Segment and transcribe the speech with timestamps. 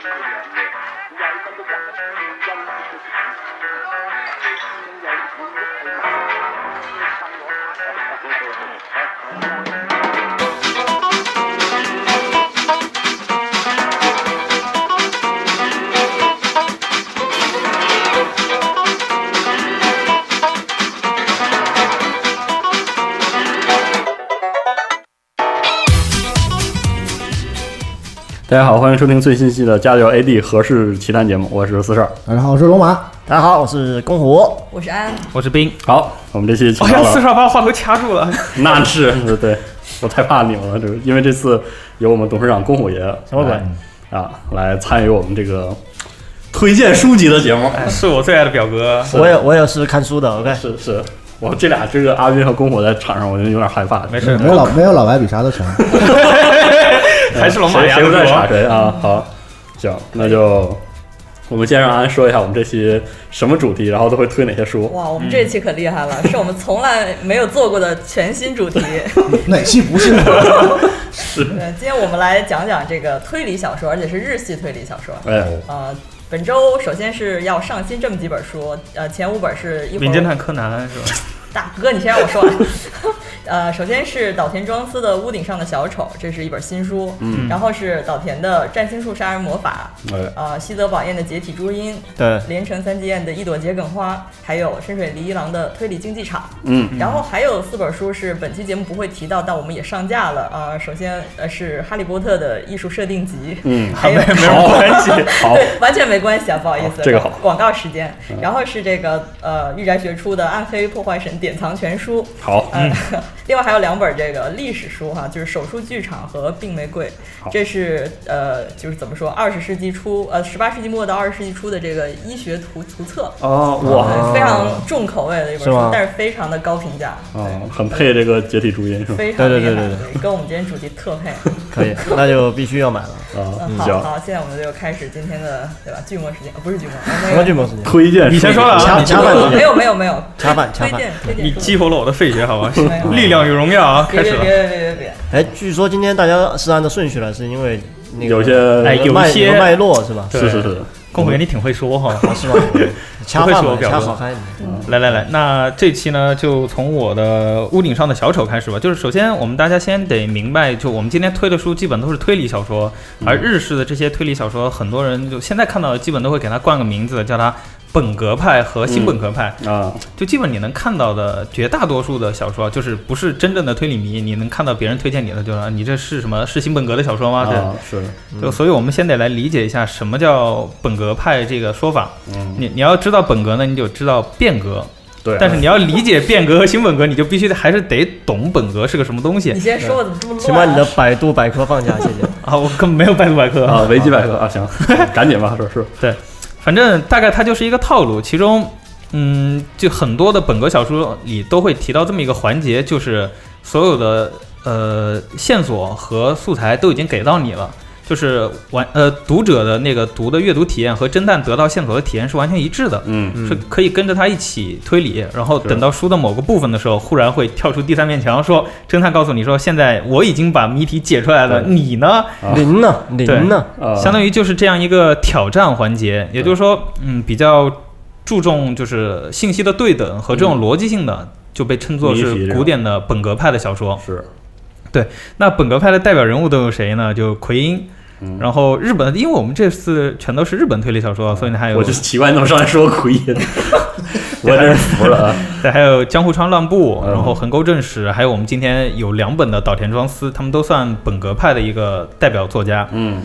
[0.00, 0.24] 佢话
[0.54, 0.64] 咩？
[1.10, 2.00] 又系分咗日，分
[2.40, 2.56] 咗
[2.88, 3.90] 日。
[4.40, 5.16] 咁又
[8.22, 8.89] 点样？
[28.50, 32.10] 大家好，欢迎收听最新期的《加油 AD 合适奇谈》节目，我是四十二。
[32.26, 32.98] 大家好，我是龙马。
[33.24, 34.44] 大家好，我是公虎。
[34.72, 35.70] 我是安，我是冰。
[35.86, 38.28] 好，我们这期请哎呀，到了，四少把我话头掐住了。
[38.56, 39.58] 那是对对，
[40.00, 41.62] 我太怕你们了，就是因为这次
[41.98, 43.52] 有我们董事长公虎爷什么鬼
[44.10, 45.72] 啊来参与我们这个
[46.52, 47.68] 推荐书籍的节目。
[47.68, 49.00] 哎是我最爱的表哥。
[49.12, 50.52] 我也我也是看书的，OK。
[50.56, 51.00] 是是，
[51.38, 54.04] 我这俩这个阿斌和公虎在场上，我就有点害怕。
[54.10, 55.64] 没事，没有老没有老白比啥都强。
[57.40, 58.94] 还是龙马谁谁不在牙子多查谁啊？
[59.00, 59.26] 好，
[59.78, 60.78] 行，那就
[61.48, 64.88] 我们先让安说一下我们这期什么主题，然后都会推哪些书。
[64.92, 68.80] 哇，我们这期可厉害了，是我们从来没有做过的全新主题。
[69.46, 70.14] 哪期不 是？
[71.12, 75.12] 是，今天我们来讲讲这个推理小说，而且是日系推理小说。
[75.26, 75.94] 哎，呃，
[76.28, 81.18] 本周首先是要上新这么几本书，呃，前五本是一名侦探柯南是吧？
[81.52, 82.52] 大哥，你先让我说完。
[83.46, 87.16] 呃，首先是岛田庄司的《屋顶上的小丑》，这是一本新书。
[87.20, 96.42] 嗯然后是岛田的《占星术杀人魔法嗯》，呃，西泽宝彦的《解体朱音》，对，连城三吉彦的《一朵桔梗花》，还有深水梨一郎的《推理竞技场》。
[96.64, 105.10] 嗯，然后还有四本书是本期节目不会提到，但我们也上架了啊、首先呃是《哈利波特》的艺术设定集，嗯还有没没有关系。
[105.42, 108.14] 好，对，完全没关系啊，不好意思，这个好广告时间。
[108.40, 112.90] 然后是这个呃御宅学出的《暗黑破坏神典藏全书》，好，呃，
[113.50, 117.06] 另外还有两本这个历史书哈，就是《手术剧场》和《病玫瑰》，
[117.50, 123.32] 这是呃就是怎么说，二十世纪初呃十八世纪末到二十世纪初的这个医学图图册。
[123.40, 129.14] 哦，对哇，非常重口味的一本书是，但是非常的高评价，啊，对很配这个解体注音是吧？
[129.18, 131.32] 非常厉害，对对对对跟我们今天主题特配。
[131.74, 133.08] 可以，那就必须要买了。
[133.34, 135.98] 啊嗯，，好，好，现在我们就开始今天的对吧？
[136.06, 136.94] 剧末时间，呃不是剧末，
[137.28, 137.82] 什么剧末时间？
[137.82, 140.92] 推荐书你先说了啊掐你没有没有没有，掐饭掐饭。
[140.92, 143.10] 推荐推荐你激活了我的肺血，好吧没有？
[143.12, 144.40] 力量与荣耀啊，开始了。
[144.40, 147.80] 别别别别别哎，据说今天大家是按照顺序来，是因为
[148.18, 148.54] 那个有些
[148.86, 150.28] 哎有一些脉络是吧？
[150.30, 152.12] 对是是是，公虎爷，你挺会说哈。
[152.22, 152.54] 啊是吧？
[153.26, 154.32] 掐饭嘛，不愧是我表哥掐好开。
[154.88, 158.78] 来来来，那这期呢，就从我的屋顶上的小丑开始吧。
[158.80, 162.90] 就是首先，我们大家先得明白，就我们今天推的书基本都是推理小说，
[163.24, 167.54] 而日式的这些推理小说，很多人就现在看到的，基本都会给它冠个名字，叫它
[167.92, 169.54] 本格派和新本格派。
[169.66, 177.46] 啊，就基本你能看到的绝大多数的小说，就是不是真正的推理迷，你能看到别人推荐你的，就是啊你这是什么是新本格的小说吗？
[177.46, 177.56] 对。
[177.56, 178.02] 啊是，
[178.40, 182.10] 就所以，我们先得来理解一下什么叫本格派这个说法。
[182.34, 184.84] 嗯，你你要知道本格呢，你就知道变革。
[185.22, 190.40] 对，但是你要理解变革和新本格，你就必须得还是得懂本格是个什么东西你先说我怎么这么乱？
[190.40, 192.26] 请把你的百度百科放下，谢谢。
[192.42, 192.56] 啊！
[192.56, 194.66] 我根本没有百度百科啊，维基百科啊，行，
[195.12, 196.16] 赶紧吧，说是是，
[196.60, 198.70] 反正大概它就是一个套路，其中，
[199.12, 203.28] 嗯，就很多的本格小说里都会提到这么一个环节，就是
[203.62, 204.30] 所有的
[204.64, 207.70] 呃线索和素材都已经给到你了。
[208.10, 222.08] 就是完呃，读者的那个读的阅读体验和侦探得到线索的体验是完全一致的，嗯，是可以跟着他一起推理，然后等到书的某个部分的时候，忽然会跳出第三面墙，说侦探告诉你说，现在我已经把谜题解出来了，你呢？
[222.42, 222.96] 啊零呢？
[223.10, 223.64] 您呢？
[223.80, 227.70] 啊，相当于就是这样一个挑战环节，也就是说，嗯，比较
[228.24, 233.96] 注重就是信息的对等和这种逻辑性的，就被称作是古典的本格派的小说。
[234.04, 234.24] 是，
[234.90, 235.06] 对
[235.36, 237.14] 那本格派的代表人物都有谁呢？
[237.14, 237.88] 就奎因。
[238.20, 238.38] 嗯。
[238.40, 243.24] 然后日本，因为我们这次全都是日本推理小说，所以呢还有我就奇怪你怎么上来说奎因，
[244.42, 247.12] 我真是服了啊，对，还有江户川乱步，嗯。
[247.12, 252.88] 然后横沟正史，还有我们今天有两本的岛田庄司，他们都算本格派的一个代表作家。
[252.92, 253.22] 嗯，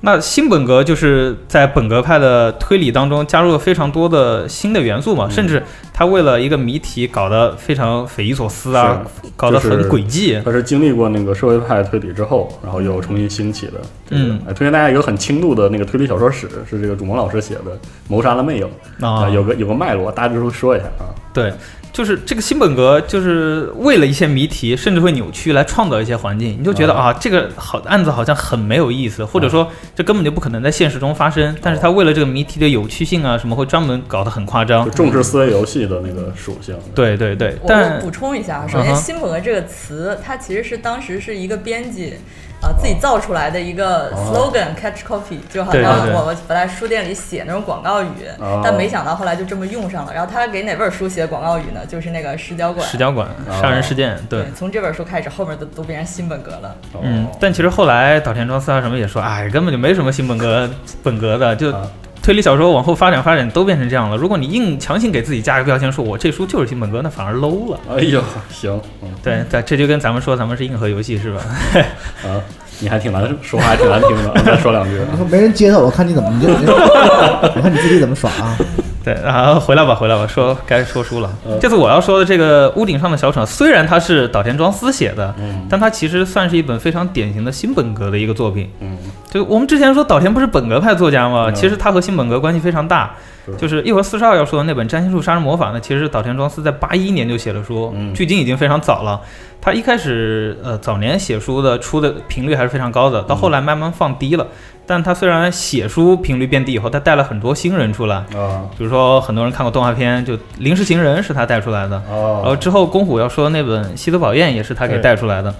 [0.00, 5.62] 那新本格就是在本格派的推理当中加入了非常多的新的元素嘛，嗯甚至
[5.92, 9.04] 他为了一个谜题搞得非常匪夷所思啊，
[9.36, 10.40] 搞得很就是诡计。
[10.44, 13.72] 他是经历过那个社会派推理之后，然后又重新兴起的。
[14.08, 17.60] 这个嗯哎，推荐大家一个很轻度的那个推理小说史，是这个主萌老师写的
[18.06, 18.70] 《谋杀了魅影》
[19.04, 21.10] 啊，有个有个脉络，大致会说一下啊。
[21.32, 21.52] 对，
[21.98, 31.56] 就是这个新本格，就是为了一些谜题，甚至会扭曲来创造一些环境，你就觉得啊啊，这个好案子好像很没有意思，或者说这根本就不可能在现实中发生。
[31.60, 34.92] 但是他为了这个谜题的有趣性啊，什么会专门搞得很夸张就。
[34.92, 36.78] 重视思维游戏的那个属性。
[36.94, 42.14] 对对对，但补充一下，首先“嗯哼新本格”这个词，它其实是当时是一个编辑，
[42.60, 48.08] 啊自己造出来的一个哦 slogan catch copy，就好像我们本来书店里写那种广告语
[48.38, 50.12] 哦，但没想到后来就这么用上了。
[50.12, 51.80] 然后他给哪本书写的广告语呢？
[51.86, 52.86] 就是那个石角馆。
[52.86, 54.44] 石角馆哦杀人事件，对。
[54.56, 56.74] 从这本书开始，后面都都变成新本格了。
[57.00, 60.68] 嗯哦，但其实后来岛田庄司啊什么也说，哎，根本就没什么新本格
[61.02, 61.88] 本格的，就啊
[62.28, 64.14] 推理小说往后发展发展都变成这样了。
[64.14, 67.80] 如果你硬强行给自己加个标签，说我这书就是新本格，那反而 low 了。
[67.90, 71.40] 哎呦，行，嗯对，对，这就跟咱们说咱们是硬核游戏是吧？
[72.22, 72.36] 啊，
[72.80, 74.90] 你还挺难说话，还挺难听的，再说两句。
[75.10, 78.54] 你说没人接他，我看你怎么你就，我看你自己怎么耍啊？
[79.02, 81.58] 对，然后回来吧，回来吧，说该说书了嗯。
[81.58, 88.68] 这次我要说的这个《屋顶上的小丑》，虽然它是岛田庄司写的，嗯但它其实算是一本非常典型的新本格的一个作品。
[88.80, 88.97] 嗯
[89.30, 91.46] 就我们之前说岛田不是本格派作家吗？
[91.48, 93.14] 嗯其实他和新本格关系非常大。
[93.56, 99.18] 就是一会儿四十二要说的那本《占星术杀人魔法》呢，其实是岛田庄司在八一年就写了书，嗯距今已经非常早了。
[99.58, 104.46] 他一开始呃早年写书的出的频率还是非常高的，到后来慢慢放低了。
[104.86, 115.54] 但他虽然写书频率变低以后，他带了很多新人出来，啊比如说很多人看过动画片，就《临时行人》是他带出来的，然后哦之后宫虎要说的那本《西德宝宴》也是他给带出来的。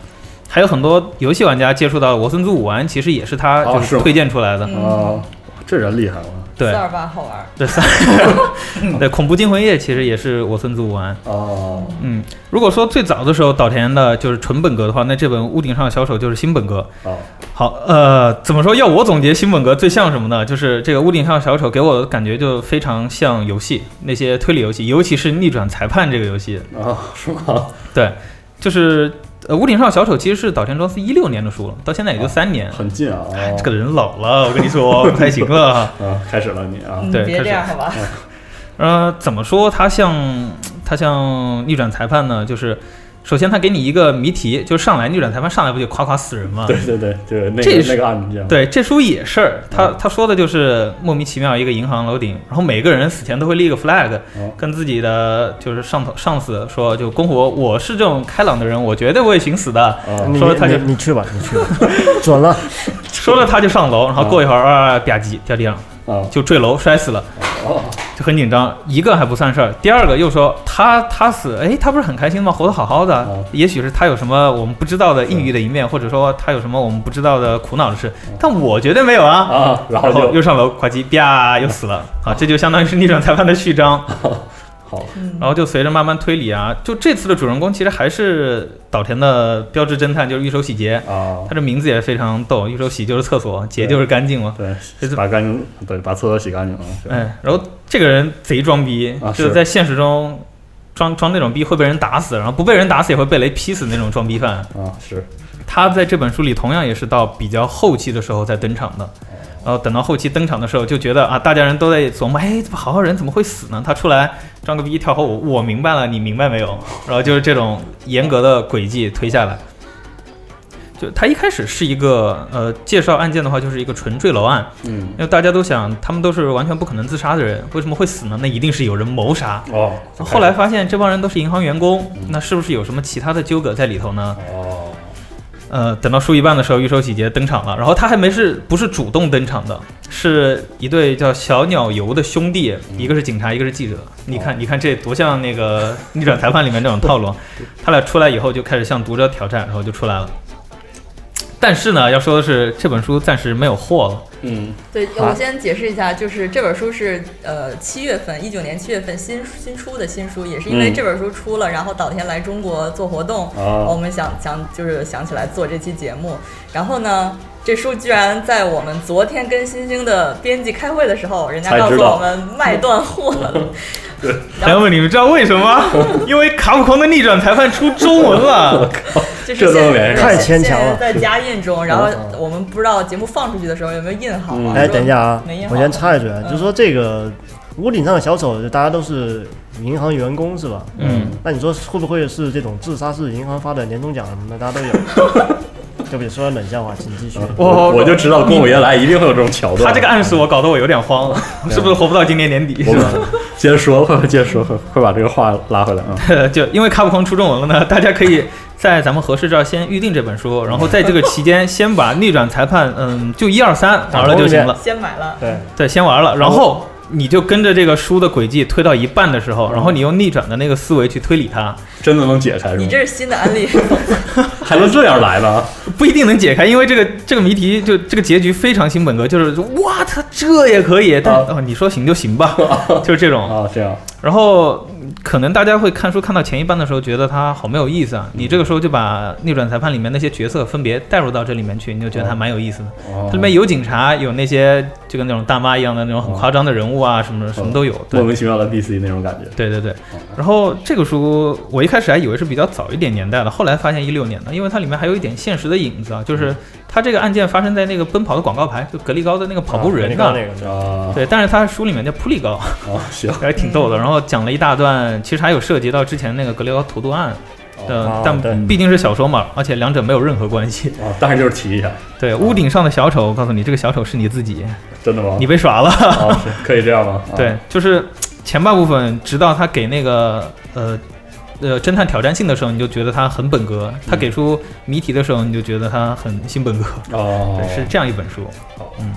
[0.48, 4.66] 还有很多游戏玩家接触到《我孙子武玩》，其实也是他哦就是是推荐出来的。
[4.66, 5.22] 嗯哦，
[5.66, 6.24] 这人厉害了
[6.56, 7.46] 对四，二八好玩。
[7.56, 7.84] 对三，
[8.98, 11.16] 对恐怖惊魂夜其实也是我孙子武玩。
[11.22, 16.84] 哦嗯，如果说最早的时候岛田的就是纯本格的话，那这本《屋顶上的小丑》就是新本格。
[17.04, 17.16] 哦
[17.54, 18.74] 好，呃，怎么说？
[18.74, 20.44] 要我总结新本格最像什么呢？
[20.44, 26.60] 就是这个《屋顶上的小丑》给我的感觉就非常像游戏，那些推理游戏，尤其是逆转裁判这个游戏。
[26.74, 27.66] 哦，是吗？
[27.94, 28.12] 对，
[28.58, 29.12] 就是
[29.48, 32.70] 呃，《屋顶上小丑》其实是岛田庄司一六年的书了，到现在也就三年。
[32.70, 33.24] 很近啊。
[33.26, 35.90] 哦这个人老了，我跟你说不太行了。
[35.98, 37.00] 啊，开始了你啊。
[37.02, 37.90] 嗯，对开始别这样好吧？
[38.76, 40.14] 呃，怎么说他像
[40.84, 42.44] 他像逆转裁判呢？
[42.44, 42.78] 就是
[43.28, 46.64] 首先他给你一个谜题，就是上来逆转裁判上来不就夸夸死人吗？
[46.66, 48.48] 对对 对，就是那这是个那个案件。
[48.48, 59.94] 对，这书也是，他嗯他说的就是莫名其妙一个银行楼顶，然后每个人死前都会立个 flag，哦跟自己的就是上头上司说，就公活，我是这种开朗的人，我绝对不会寻死的。
[60.38, 61.66] 说了他就你你去吧，你去吧，
[62.24, 62.56] 准了。
[63.12, 65.80] 说了他就上楼，然后过一会儿啊吧唧掉地上啊
[66.30, 67.22] 就坠楼摔死了，
[67.66, 67.80] 哦
[68.16, 68.76] 就很紧张。
[68.86, 72.50] 一个还不算事儿，第二个又说他他死，哎，他不是很开心吗？
[72.50, 79.38] 活得好好的哦，也许是他有什么我们不知道的抑郁的一面，或者说他有什么我们不知道的苦恼的事，但我绝对没有啊。
[79.38, 82.34] 啊，然后又上楼，呱唧啪又死了啊！
[82.36, 84.02] 这就相当于是逆转裁判的序章，
[84.88, 85.04] 好。
[85.16, 85.36] 嗯。
[85.40, 91.44] 然后就随着慢慢推理啊，就这次的主人公其实还是岛田的标志侦探，就是玉手洗洁，啊。
[91.48, 94.54] 他，这名字也非常逗，玉手洗就是厕所，洁就是干净嘛。
[94.56, 94.74] 对，
[95.14, 96.84] 把干净，对，把厕所洗干净了。
[97.04, 100.40] 对哎，然后这个人贼装逼，啊就是是在现实中
[100.94, 104.56] 装装那种逼会被人打死，然后不被人打死也会被雷劈死那种装逼犯。
[104.56, 105.24] 啊，是。
[105.70, 109.06] 他在这本书里同样也是到比较后期的时候才登场的，
[109.64, 113.82] 然后等到后期登场的时候，就觉得啊，大家人都在琢磨，哎，怎么好好人怎么会死呢？
[113.84, 114.30] 他出来
[114.64, 116.78] 装个逼跳后，我我明白了，你明白没有？
[117.06, 119.58] 然后就是这种严格的轨迹推下来。
[121.00, 128.36] 就他一开始是一个呃介绍案件的话，就是一个纯坠楼案，嗯因为大家都想他们都是完全不可能自杀的人，为什么会死呢？
[128.42, 129.62] 那一定是有人谋杀。
[129.70, 134.36] 哦，后来发现这帮人都是银行员工，那是不是有什么其他的纠葛在里头呢？
[134.52, 134.67] 哦
[135.68, 139.78] 呃，等到输一半的时候，玉手洗洁登场了，然后他还没是不是主动登场的，
[140.08, 143.96] 是一对叫小鸟游的兄弟，一个是警察，一个是记者。
[144.26, 147.34] 你看，你看这多像那个逆转裁判里面那种套路。
[147.84, 150.30] 他俩出来以后就开始向读者挑战，然后就出来了。
[151.60, 154.22] 但是呢，要说的是，这本书暂时没有货了。
[154.42, 166.36] 嗯对，啊我先解释一下，就是这本书是呃七月份，一九年七月份新新出的新书，也是因为嗯这本书出了，然后岛田来中国做活动，我啊们想想就是想起来做这期节目，
[166.72, 167.36] 然后呢。
[167.68, 173.52] 这书居然在我们昨天跟星星的编辑开会的时候人家告诉我们卖断货了。
[174.58, 175.84] 朋友们，你们知道为什么吗？
[176.26, 178.90] 因为卡普空的逆转裁判出中文了。
[179.46, 184.58] 就是这都现有原因太牵强了现在在加印中，然后嗯我们不知道节目放出去的时候有没有印好啊。
[184.58, 187.30] 嗯哎，说等一下啊我先插一句就是说这个
[187.76, 189.46] 屋顶上的小丑，大家都是
[189.82, 190.82] 银行员工是吧？
[190.96, 195.58] 嗯，那你说会不会是这种自杀式银行发的年终奖什么的，大家都有？
[196.10, 197.38] 对不起，说了冷笑话，请继续。
[197.56, 199.84] 我我就知道公务员来一定会有这种桥段。
[199.86, 202.82] 他这个暗示我搞得我有点慌了， 是不是活不到今年年底？
[202.84, 203.04] 是吧
[203.56, 206.48] 接着说，会接着说，会会把这个话拉回来啊。
[206.48, 208.44] 就因为卡普空出中文了呢，大家可以
[208.76, 214.76] 在咱们合适这儿先预定这本书，然后在这个期间先把逆转裁判，嗯，就一二三玩了就行了。
[214.82, 222.82] 先买了，对，对，先玩了，然后你就跟着这个书的轨迹推到一半的时候，然后你用逆转的那个思维去推理它，真的能解开是吗？
[222.82, 223.96] 你这是新的案例是吗？
[224.62, 225.64] 还能这样来的？
[225.96, 232.56] 不一定能解开，因为这个这个谜题就这个结局非常新本格，就是哇，他这也可以，但、啊哦、你说行就行吧，
[233.04, 233.48] 就是这种。
[233.48, 238.28] 啊，这样然后嗯可能大家会看书看到前一半的时候，觉得它好没有意思啊。
[238.32, 242.88] 你这个时候就把逆转裁判里面那些角色分别带入到这里面去，你就觉得还蛮有意思的。
[243.12, 247.94] 哦它里面有警察，有那些就跟那种大妈一样的那种很夸张的人物啊，什么什么都有。
[248.12, 249.50] 莫名其妙的 DC 那种感觉。
[249.56, 249.94] 对对对。
[250.36, 256.54] 然后这个书我一开始还以为是比较早一点年代的，后来发现一六年的，因为它里面还有一点现实的影子啊，就是
[256.90, 260.34] 它这个案件发生在那个奔跑的广告牌，就格力高的那个跑步人啊呢。
[260.34, 262.66] 那个啊，对，但是他书里面叫普利高，啊，
[263.12, 263.96] 行， 还挺逗的。
[263.98, 267.32] 然后讲了一大段，其实还有涉及到之前那个格力高投毒案
[267.86, 270.88] 的，哦但毕竟是小说嘛，而且两者没有任何关系。
[271.00, 274.64] 啊，但是就是提一下，对，屋顶上的小丑，我告诉你，这个小丑是你自己，
[275.04, 275.36] 真的吗？
[275.38, 275.90] 你被耍了。
[276.64, 277.22] 可以这样吗？
[277.32, 278.04] 啊对，就是
[278.44, 280.98] 前半部分，直到他给那个呃
[281.60, 286.84] 呃侦探挑战性的时候，你就觉得他很本格；他给出谜题的时候，你就觉得他很新本格。
[287.12, 288.46] 哦 对，，是这样一本书。
[288.76, 289.12] 好，嗯，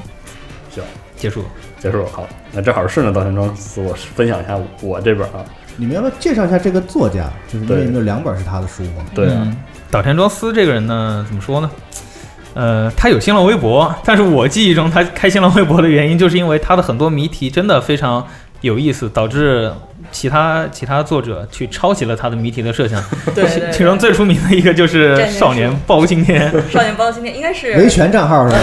[0.69, 0.83] 行，
[1.15, 1.43] 结束。
[1.79, 5.43] 结束好，那正好是呢，岛田庄司，我分享一下我这本啊，
[5.77, 7.27] 你们要不要介绍一下这个作家？
[7.47, 9.03] 就是因为对有没有两本是他的书吗？
[9.15, 9.57] 对啊，嗯，
[9.89, 11.71] 岛田庄司这个人呢，怎么说呢？
[12.53, 18.23] 呃，他有新浪微博，但是我记忆中他开新浪微博的原因，就是因为他的很多谜题真的非常
[18.61, 19.71] 有意思，导致
[20.11, 23.01] 其他其他作者去抄袭了他的谜题的设想。
[23.35, 26.51] 对对对其中最出名的一个就是少年包青天。
[26.69, 28.59] 少年包青天应该是维权账号是吧？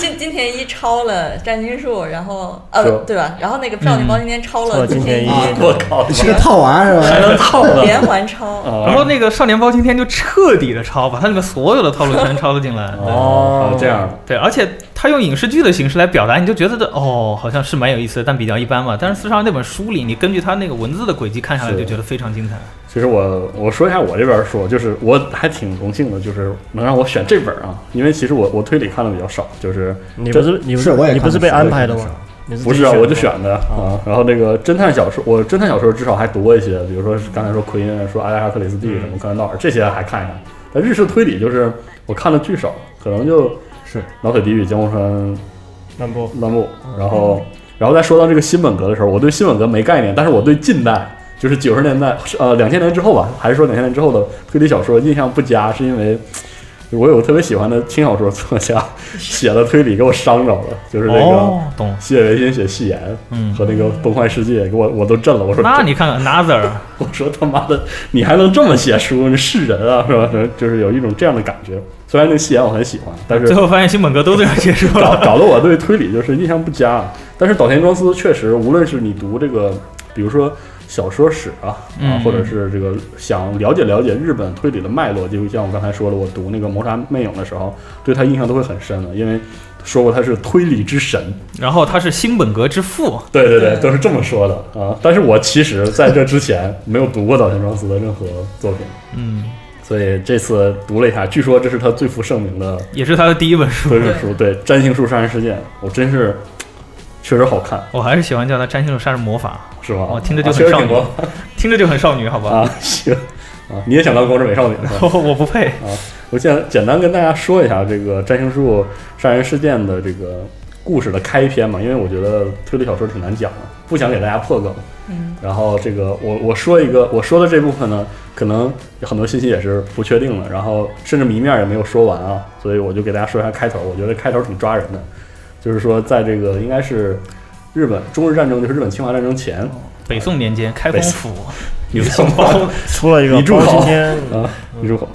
[0.00, 3.34] 金金田一抄了占星术，然后呃是对吧？
[3.40, 5.30] 然后那个少年包青天抄了金田一一，
[5.60, 7.02] 我靠，是个套娃是吧？
[7.02, 8.46] 还能套呢连环抄。
[8.46, 12.84] 啊，然后那个少年包青天就彻底的抄，把他里面所有的套路全抄了进来。
[13.04, 14.68] 哦，这样对，而且
[15.02, 18.96] 他用影视剧的形式来表达，你就觉得这哦，好像是蛮有意思的，但比较一般嘛。
[18.96, 22.54] 但是四少那本书里，你根据他那个文字的轨迹看下来，就觉得非常精彩。
[22.86, 32.06] 其实我我说一下我这边说，就是我还挺荣幸的，就是能让我选这本啊，因为其实我我推理看的比较少，就是你不是你不是我也你不是被安排的吗
[32.62, 33.98] 不是啊，我就选选的啊。
[34.06, 40.40] 然后那个侦探小说，我侦探小说至少还读过一些，比如说刚才说奎因，说阿加莎克里斯蒂什么柯南道尔这些还看一看。
[40.72, 41.72] 但日式推理就是
[42.06, 43.50] 我看的巨少，可能就
[43.92, 45.38] 是老腿地狱、江户川的
[45.98, 46.66] 漫步乱步，
[46.98, 47.42] 然后
[47.78, 51.18] 然后再说到这个新本格的时候，我对新本格没概念，但是我对近代。
[51.38, 56.16] 就是九十年代，呃，两千年之后吧，还是说两千年之后的推理小说印象不佳，是因为
[56.90, 58.80] 我有个特别喜欢的轻小说作家
[59.18, 61.92] 写的推理给我伤着了，就是那个哦，懂。
[61.98, 62.96] 西野维新写《戏言》
[63.30, 65.42] 嗯和那个《崩坏世界》，给我我都震了。
[65.44, 67.82] 我说那你看看 Another，我说他妈的，
[68.12, 69.28] 你还能这么写书？
[69.28, 70.30] 你是人啊，是吧？
[70.56, 71.82] 就是有一种这样的感觉。
[72.12, 75.18] 虽然那个戏言我很喜欢，但是最后发现新本格都这样结束了。
[75.24, 77.02] 搞得我对推理就是印象不佳。
[77.38, 79.72] 但是岛田庄司确实，无论是你读这个，
[80.12, 80.54] 比如说
[80.86, 89.40] 小说史啊，啊，嗯或者是这个想了解了解日本推理的脉络，就像我刚才说的，我读那个《谋杀魅影》的时候，对他印象都会很深的，因为
[89.82, 91.32] 说过他是推理之神。
[91.58, 94.94] 然后他是新本格之父，对对对，对都是这么说的啊。
[95.00, 98.26] 但是我其实在这之前没有读过岛田庄司的任何
[98.60, 98.80] 作品，
[99.16, 99.44] 嗯，
[99.92, 103.90] 所以这次读了一下，据说这是他最负盛名的也是他的第一本书。
[103.90, 104.32] 第一本书。
[104.32, 106.34] 对，《占星术杀人事件》，我真是
[107.22, 110.00] 确实好看，我还是喜欢叫他占星术杀人魔法，是吧？
[110.08, 111.06] 哦听着就啊很少
[111.58, 112.60] 听着就很少女，好吧？
[112.60, 113.12] 啊，行
[113.68, 114.76] 啊，你也想当光之美少女？
[115.02, 115.92] 我不配啊。
[116.30, 118.86] 我简简单跟大家说一下这个占星术
[119.18, 120.42] 杀人事件的这个
[120.82, 124.74] 故事的开篇嘛，因为我觉得推理小说挺难讲的，不想给大家破梗。
[125.08, 133.80] 嗯，然后这个我我说一个，我说的这部分呢，可能有很多信息也是不确定的，然后甚至谜面也没有说完啊，所以我就给大家说一下开头。
[133.80, 135.02] 我觉得开头挺抓人的，
[135.60, 137.20] 就是说在这个应该是
[137.74, 139.68] 日本中日战争，就是日本侵华战争前，
[140.06, 141.30] 北宋年间，开封府
[141.90, 144.48] 有宋 包，出了一个你住好包青天，啊，
[144.80, 145.08] 女主口，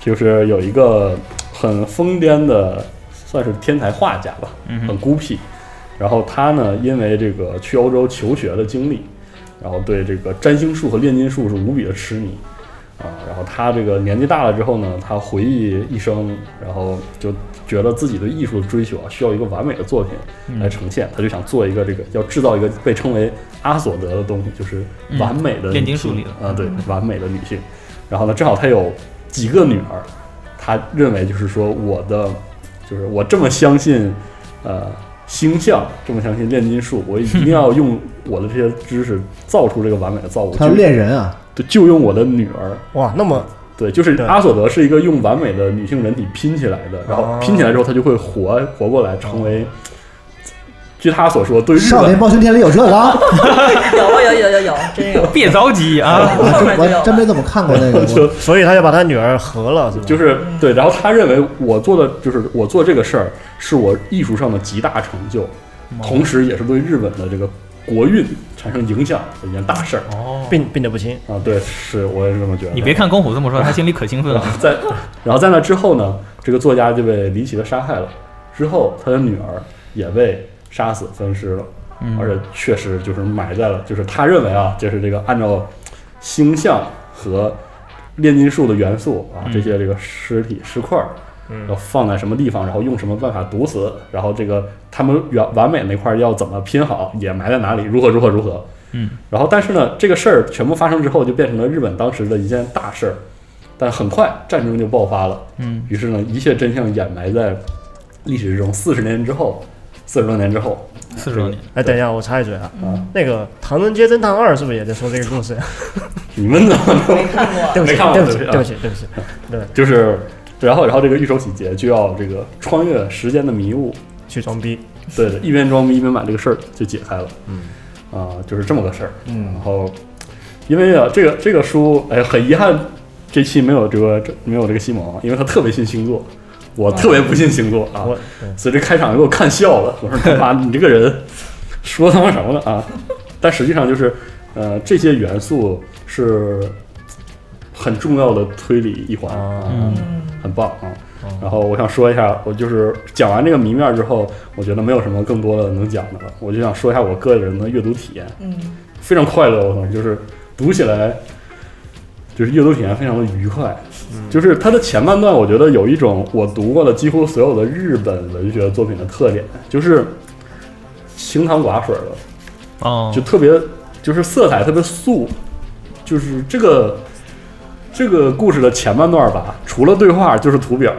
[0.00, 1.16] 就是有一个
[1.52, 4.48] 很疯癫的，算是天才画家吧，
[4.86, 5.38] 很孤僻。
[5.98, 9.04] 然后他呢，因为这个去欧洲求学的经历，
[9.62, 12.36] 然后对这个占星术和炼金术是无比的痴迷
[12.98, 13.06] 啊。
[13.26, 17.32] 然后他这个年纪大了之后呢，他回忆一生，然后就
[17.66, 21.08] 觉得自己对艺术的追求啊，需要一个完美的作品来呈现。
[21.14, 23.30] 他就想做一个这个，要制造一个被称为
[23.62, 24.82] 阿索德的东西，就是
[25.18, 27.58] 完美的嗯炼金术里的啊，对，完美的女性。
[28.08, 28.90] 然后呢，正好他有
[29.28, 30.02] 几个女儿，
[30.56, 32.28] 他认为就是说我的，
[32.88, 34.10] 就是我这么相信，
[34.62, 34.90] 呃，
[35.28, 42.76] 星象，这么相信炼金术，我一定要用我的这些知识造出这个完美的造物，他要就恋人啊，对，就用我的女儿。
[42.94, 43.44] 哇，那么
[43.76, 49.64] 对，就是阿索德是一个用完美的女性人体拼起来的，然后哦拼起来之后，他就会活活过来，成为
[51.00, 53.16] 据他所说，对日少年本包青天里有这个 啊？
[53.92, 55.24] 有有有有有，真有。
[55.32, 58.04] 别着急啊，我真没怎么看过那个。
[58.06, 60.04] 就所以他就把他女儿合了，是吧？
[60.04, 65.48] 就是对，然后他认为我做的就是我做这个事儿是我艺术上的极大成就，
[66.02, 67.48] 同时也是对日本的这个
[67.86, 68.26] 国运
[68.56, 71.40] 产生影响的一件大事儿哦，病病得不轻，啊。
[71.44, 72.72] 对，是我也是这么觉得。
[72.74, 74.42] 你别看公虎这么说，他心里可兴奋了。
[74.58, 74.74] 在，
[75.22, 78.08] 然后在那之后呢，这个作家就被离奇的杀害了。
[78.56, 79.62] 之后，他的女儿
[79.94, 81.64] 也被杀死分尸了，
[82.00, 85.66] 嗯而且确实就是埋在了，就是他认为啊，就是这个按照
[86.20, 86.82] 星象
[87.12, 87.54] 和
[88.16, 91.08] 炼金术的元素啊，嗯这些这个尸体尸块儿。
[91.66, 98.62] 要放在什么地方，然后用什么办法毒死，然后这个他们完完美那块儿要怎么拼好，也埋在哪里，如何如何如何。
[98.92, 103.14] 嗯，然后但是呢，这个事儿全部发生之后，就变成了日本当时的一件大事儿。
[103.78, 107.56] 但很快战争就爆发了，嗯，于是呢，一切真相掩埋在
[108.24, 108.70] 历史之中。
[108.70, 109.64] 四十年之后，
[110.08, 115.54] 四十多年之后，四十多年，哎，等一下，我插一嘴啊，啊，那个《唐人街侦探二》是不是也在说这个故事？
[115.54, 115.62] 呀？
[116.34, 116.74] 你们呢？
[117.06, 118.50] 没看过，对不起，没看过对不起，对不起啊。
[118.50, 119.06] 对不起，对不起，
[119.50, 120.18] 对，就是，
[120.60, 123.94] 然后然后这个玉手洗劫就要这个穿越时间的迷雾，
[124.28, 124.78] 去装逼，
[125.14, 127.28] 对的，一边装逼一边把这个事儿就解开了。
[127.46, 127.60] 嗯，
[128.18, 129.12] 啊、就是这么个事儿。
[129.26, 129.52] 嗯。
[129.52, 129.92] 然后
[130.68, 132.78] 因为啊，这个这个书，哎，很遗憾，
[133.30, 136.24] 这期没有这个这没有这个西蒙啊，因为他特别信星座，
[136.78, 138.06] 我特别不信星座啊，
[138.56, 139.98] 所以这开场给我看笑了。
[140.00, 141.12] 我说他妈，你这个人
[141.82, 142.84] 说他妈什么呢啊？
[143.40, 144.14] 但实际上就是，
[144.54, 146.60] 呃，这些元素是
[147.74, 150.86] 很重要的推理一环啊，嗯嗯，很棒啊。
[151.42, 158.24] 然后我想说一下，我就是讲完这个谜面之后，我觉得没有什么更多的能讲的了，我就想说一下我个人的阅读体验。
[158.38, 158.54] 嗯，
[159.00, 160.16] 非常快乐，我操，就是
[160.56, 161.12] 读起来
[162.38, 163.76] 就是阅读体验非常的愉快。
[164.30, 170.06] 就是它的前半段，我觉得有一种我读过的几乎所有的日本文学作品的特点，就是
[171.16, 173.52] 清汤寡水的，哦，就特别
[174.02, 175.28] 就是色彩特别素，
[176.04, 176.98] 就是这个
[177.92, 180.92] 这个故事的前半段吧，除了对话就是图表，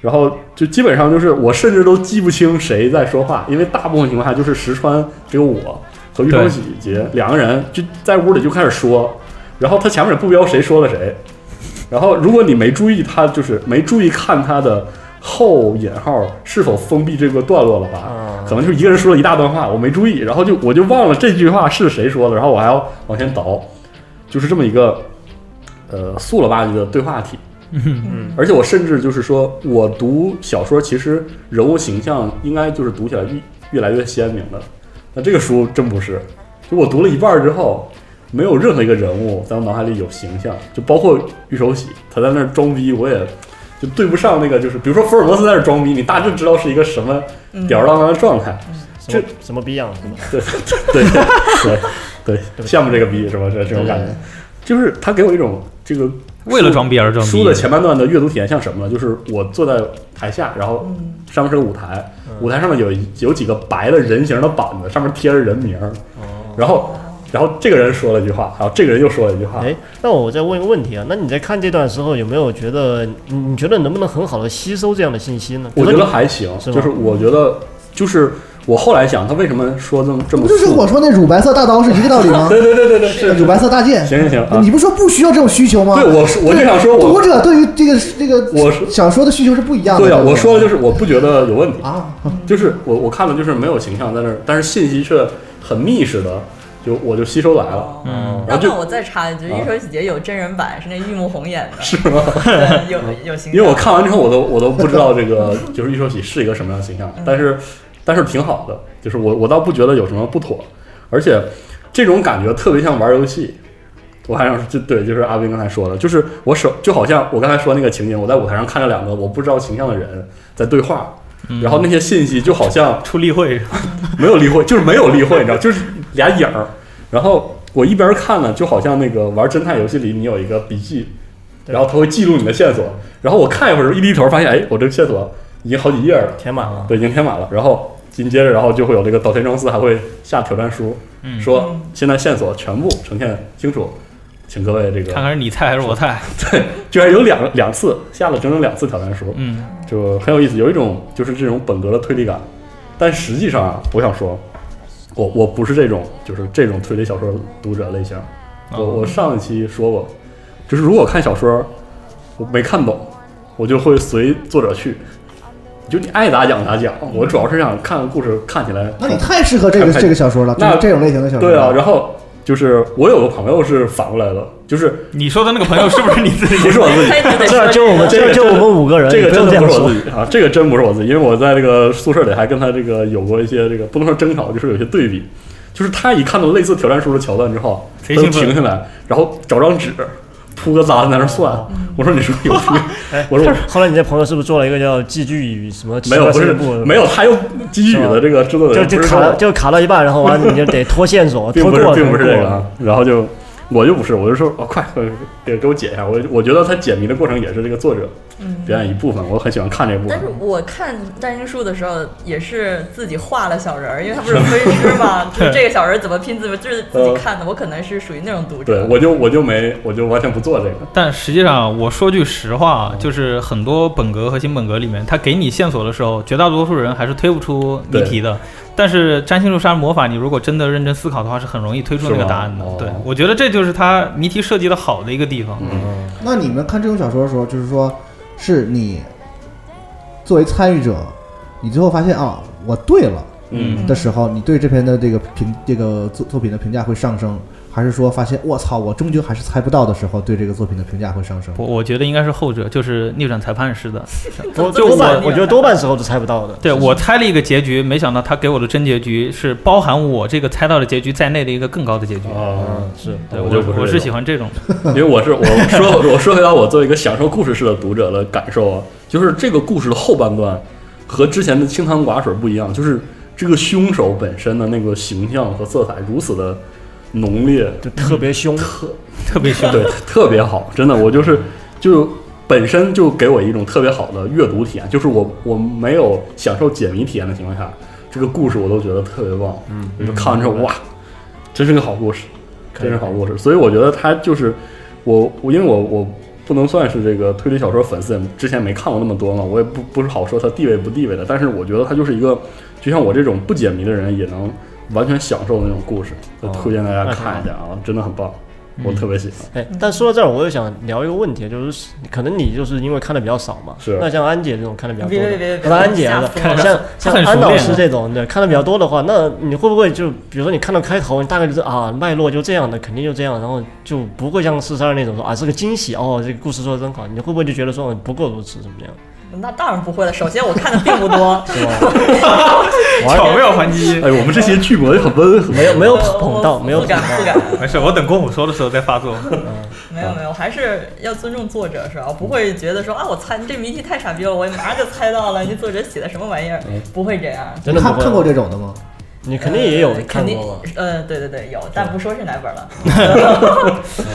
[0.00, 5.82] 然后就基本上就是我甚至都记不清谁在说话，因为大部分情况下就是石川只有我
[6.14, 9.20] 和玉川喜结两个人就在屋里就开始说，
[9.58, 11.14] 然后他前面也不标谁说了谁，
[11.90, 14.86] 然后如果你没注意他就是没注意看他的
[15.20, 23.60] 后引号是否封闭这个段落的话，啊可能就是一个人说了一大段话，我没注意，然后就我就忘了这句话是谁说的，然后我还要往前倒，
[24.30, 25.02] 就是这么一个
[25.90, 27.36] 呃素了吧唧的对话体。
[27.72, 28.30] 嗯。
[28.36, 33.30] 而且我甚至就是说，我读小说其实人物形象应该就是读起来越
[33.72, 34.58] 越来越鲜明的，
[35.12, 36.22] 那这个书真不是，
[36.70, 37.90] 就我读了一半儿之后，
[38.30, 43.26] 没有任何一个人物在我脑海里有形象，就包括玉手洗，他在那儿装逼，我也
[43.80, 48.58] 就对不上那个，就是比如说福尔摩斯在那儿装逼，你大致知道是一个什么嗯吊儿郎当的状态，
[49.08, 50.16] 什么什么逼样是吧？
[50.30, 50.40] 对
[50.92, 51.04] 对
[51.62, 51.78] 对
[52.24, 53.48] 对对，羡慕这个逼是吧？
[53.52, 54.14] 这这种感觉，
[54.64, 56.10] 就是他给我一种这个
[56.44, 58.92] 为了装逼而装逼书的前半段的阅读体验像什么呢？
[58.92, 59.82] 就是我坐在
[60.14, 65.92] 台下，然后嗯上面是个舞台，舞台上面有有几个白的人形的板子，上面贴着人名儿，
[66.56, 66.94] 然后
[67.30, 75.70] 然后这个人说了一句话，然后这个人又说了一句话，哎，那我再问一个问题啊，那你在看这段时候有没有觉得，你你觉得能不能很好的吸收这样的信息呢？
[75.74, 77.58] 我觉得还行，是就是我觉得
[77.92, 78.32] 就是
[78.64, 82.46] 我后来想，他为什么说这么这么不就是我说那乳白色大刀是一个道理吗？
[82.50, 86.00] 对对对对对是，乳白色大剑，行行行啊你不说不需要这种需求吗？
[86.00, 90.06] 对我是我就想说我读者对于这个这个我想说的需求是不一样的。
[90.06, 92.06] 对呀，我说的就是我不觉得有问题，啊，
[92.46, 95.26] 就是我我看了就是没有形象在那儿，但是信息却
[95.60, 96.40] 很密实的，
[96.84, 98.44] 就我就吸收来了，嗯。
[98.48, 99.58] 然后我再插一句，《啊。
[99.60, 102.22] 一手洗劫》有真人版，是那玉木宏演的，是吗？
[102.88, 103.54] 有有形象。
[103.54, 107.58] 因为我看完之后，我都我都不知道这个就是玉手洗是一个什么样的形象，但是
[108.04, 110.64] 但是挺好的，就是我我倒不觉得有什么不妥，
[111.10, 111.40] 而且
[111.92, 113.56] 这种感觉特别像玩游戏。
[114.26, 121.14] 我还想就对，就是阿斌刚才说的，就是我手就好像我刚才说那个情景，我在舞台上看着两个我不知道形象的人在对话，
[121.62, 123.58] 然后那些信息就好像出例会，
[124.18, 125.80] 没有例会，就是没有例会，你知道，就是
[126.18, 126.66] 俩影儿。
[127.10, 131.08] 然后我一边看呢，就好像那个玩侦探游戏里，你有一个笔记，
[131.66, 132.84] 然后它会记录你的线索。
[133.22, 137.48] 然后我看一会儿，一低头发现，哎，我这个线索已经好几页了，填满了，对，已经填满了。
[137.50, 143.90] 然后紧接着，然后就会有这个岛田庄司还会下挑战书，嗯说嗯现在线索全部呈现清楚，
[144.46, 146.20] 请各位这个看看是你菜还是我菜？
[146.50, 152.40] 对，居然有两两次下了整整两次挑战书，嗯就很有意思，有一种就是这种本格的推理感。
[153.00, 154.38] 但实际上啊，我想说，
[155.18, 157.28] 我我不是这种就是这种推理小说
[157.60, 158.16] 读者类型。
[158.70, 160.06] 我我上一期说过，
[160.68, 161.66] 就是如果看小说
[162.36, 162.96] 我没看懂，
[163.56, 164.96] 我就会随作者去，
[165.88, 166.94] 就你爱咋讲咋讲。
[167.12, 171.50] 我主要是想看故事看起来，那你太适合这个这个小说了，那是这种类型的小说。
[171.50, 171.72] 对啊。
[171.74, 172.14] 然后
[172.48, 176.56] 就是我有个朋友是反过来的，就是你说的那个朋友是不是你自己？
[176.56, 177.12] 不是我自己，
[177.46, 185.22] 这说就我们这个就就我们五个人，这个真的不是我自己啊，这个真不是我自己，因为我在这个宿舍里还跟他这个有过一些这个不能说争吵，就是有些对比。
[185.74, 189.90] 就是他一看到类似挑战书的桥段之后，他就停下来，然后找张纸，
[190.62, 191.52] 铺个渣在那儿算。
[191.96, 192.80] 我说你说有病？
[193.12, 196.00] 哎我说后来你这朋友是不是做了一个叫寄居语什么？
[196.08, 197.32] 没有，不是没有，他又
[197.72, 203.26] 寄居语的这个制作的就就卡了就卡到一半，然后完了你就得拖线索， 并不是拖过并不是这个，然后就
[203.70, 205.02] 我就不是，我就说哦，快快
[205.44, 208.08] 给给我解一下，我我觉得他解谜的过程也是这个作者
[208.64, 210.26] 表演一部分，我很喜欢看这部分但是。
[210.38, 217.44] 我看占星术的时候，也是自己画了小人儿，因为他不是分尸嘛， 就是这个小人儿怎么拼字，就是自己看的。
[217.44, 218.72] 我可能是属于那种读者。
[218.72, 220.76] 对，我就我就没，我就完全不做这个。
[220.94, 228.38] 但实际上，我说句实话，就是很多本格和新本格里面，他给你线索的时候，绝大多数人还是推不出谜题的。
[228.78, 232.64] 但是占星术杀人魔法，你如果真的认真思考的话，是很容易推出那个答案的。
[232.64, 235.58] 哦对，我觉得这就是他谜题设计的好的一个地方。
[235.60, 237.92] 嗯，那你们看这种小说的时候，就是说，
[238.36, 239.00] 是你
[240.24, 240.96] 作为参与者，
[241.60, 247.36] 你最后发现啊，我对了嗯的时候，你对这篇的这个评这个作作品的评价会上升，
[247.78, 251.54] 还是说发现我操，我终究还是猜不到的时候，对这个作品的评价会上升？
[251.56, 254.04] 我我觉得应该是后者，就是逆转裁判式的。
[254.52, 256.54] 多这么多半我觉得多半时候是猜不到的。
[256.60, 262.26] 对我猜了一个结局，没想到他给我的真结局是包含我这个猜到的结局在内的一个更高的结局。
[262.30, 264.50] 啊，嗯，是对我就不是我是喜欢这种。
[264.86, 270.60] 因为我是我说我说回到我作为一个享受故事式的读者的感受啊，就是这个故事的后半段
[271.06, 273.00] 和之前的清汤寡水不一样，就是
[273.36, 276.58] 这个凶手本身的那个形象和色彩如此的
[277.12, 278.88] 浓烈，就特别凶，特
[279.26, 279.70] 特别凶。
[279.72, 281.38] 对，特别好，真的，我就是
[281.80, 282.08] 就
[282.46, 287.72] 本身就给我一种特别好的阅读体验，就是我我没有享受解谜体验的情况下，
[288.10, 290.74] 这个故事我都觉得特别棒，嗯，我就看完之后哇，
[291.52, 292.26] 真是个好故事，
[292.74, 294.54] 真是好故事，所以我觉得它就是
[295.04, 296.06] 我我因为我我
[296.46, 302.38] 不能算是这个推理小说粉丝，之前没看过那么多嘛，我也不不是好说它地位不地位的，但是我觉得它就是一个
[302.80, 304.50] 就像我这种不解谜的人也能
[304.92, 308.32] 完全享受的那种故事，就推荐大家看一下啊，真的很棒，
[308.84, 309.62] 我特别喜欢。
[309.62, 328.90] 哎，但说到这儿，我又想聊一个问题，就是可能你就是因为看的比较少嘛，是那像安姐这种看的比较多的，别别别别不是安姐啊，像像安老师这种对看的比较多的话，那你会不会就比如说你看到开头，你大概就是啊脉络就这样的，肯定就这样，然后就不会像四十二那种说啊是个惊喜哦，这个故事说的真好，你会不会就觉得说不够如此怎么样？
[329.30, 330.12] 那当然不会了。
[330.12, 333.14] 首先我看的并不多， 是吧？
[333.14, 334.00] 巧妙还击。
[334.02, 337.24] 哎，我们这些剧模也很温和，没有没有我捧到，没有捧到不敢不。
[337.24, 337.60] 敢。
[337.60, 339.14] 没事，我等郭虎说的时候再发作。
[339.94, 342.06] 没有没有，还是要尊重作者是吧？
[342.18, 346.60] 不会觉得说啊，我猜你这谜题太傻逼了，我马上就猜到了，你作者写的什么玩意儿？
[346.94, 348.72] 不会这样，真的不会看看过这种的吗？
[349.28, 350.62] 你肯定也有呃肯定看过吧？
[350.76, 352.68] 呃，对对对，有，但不说是哪本了。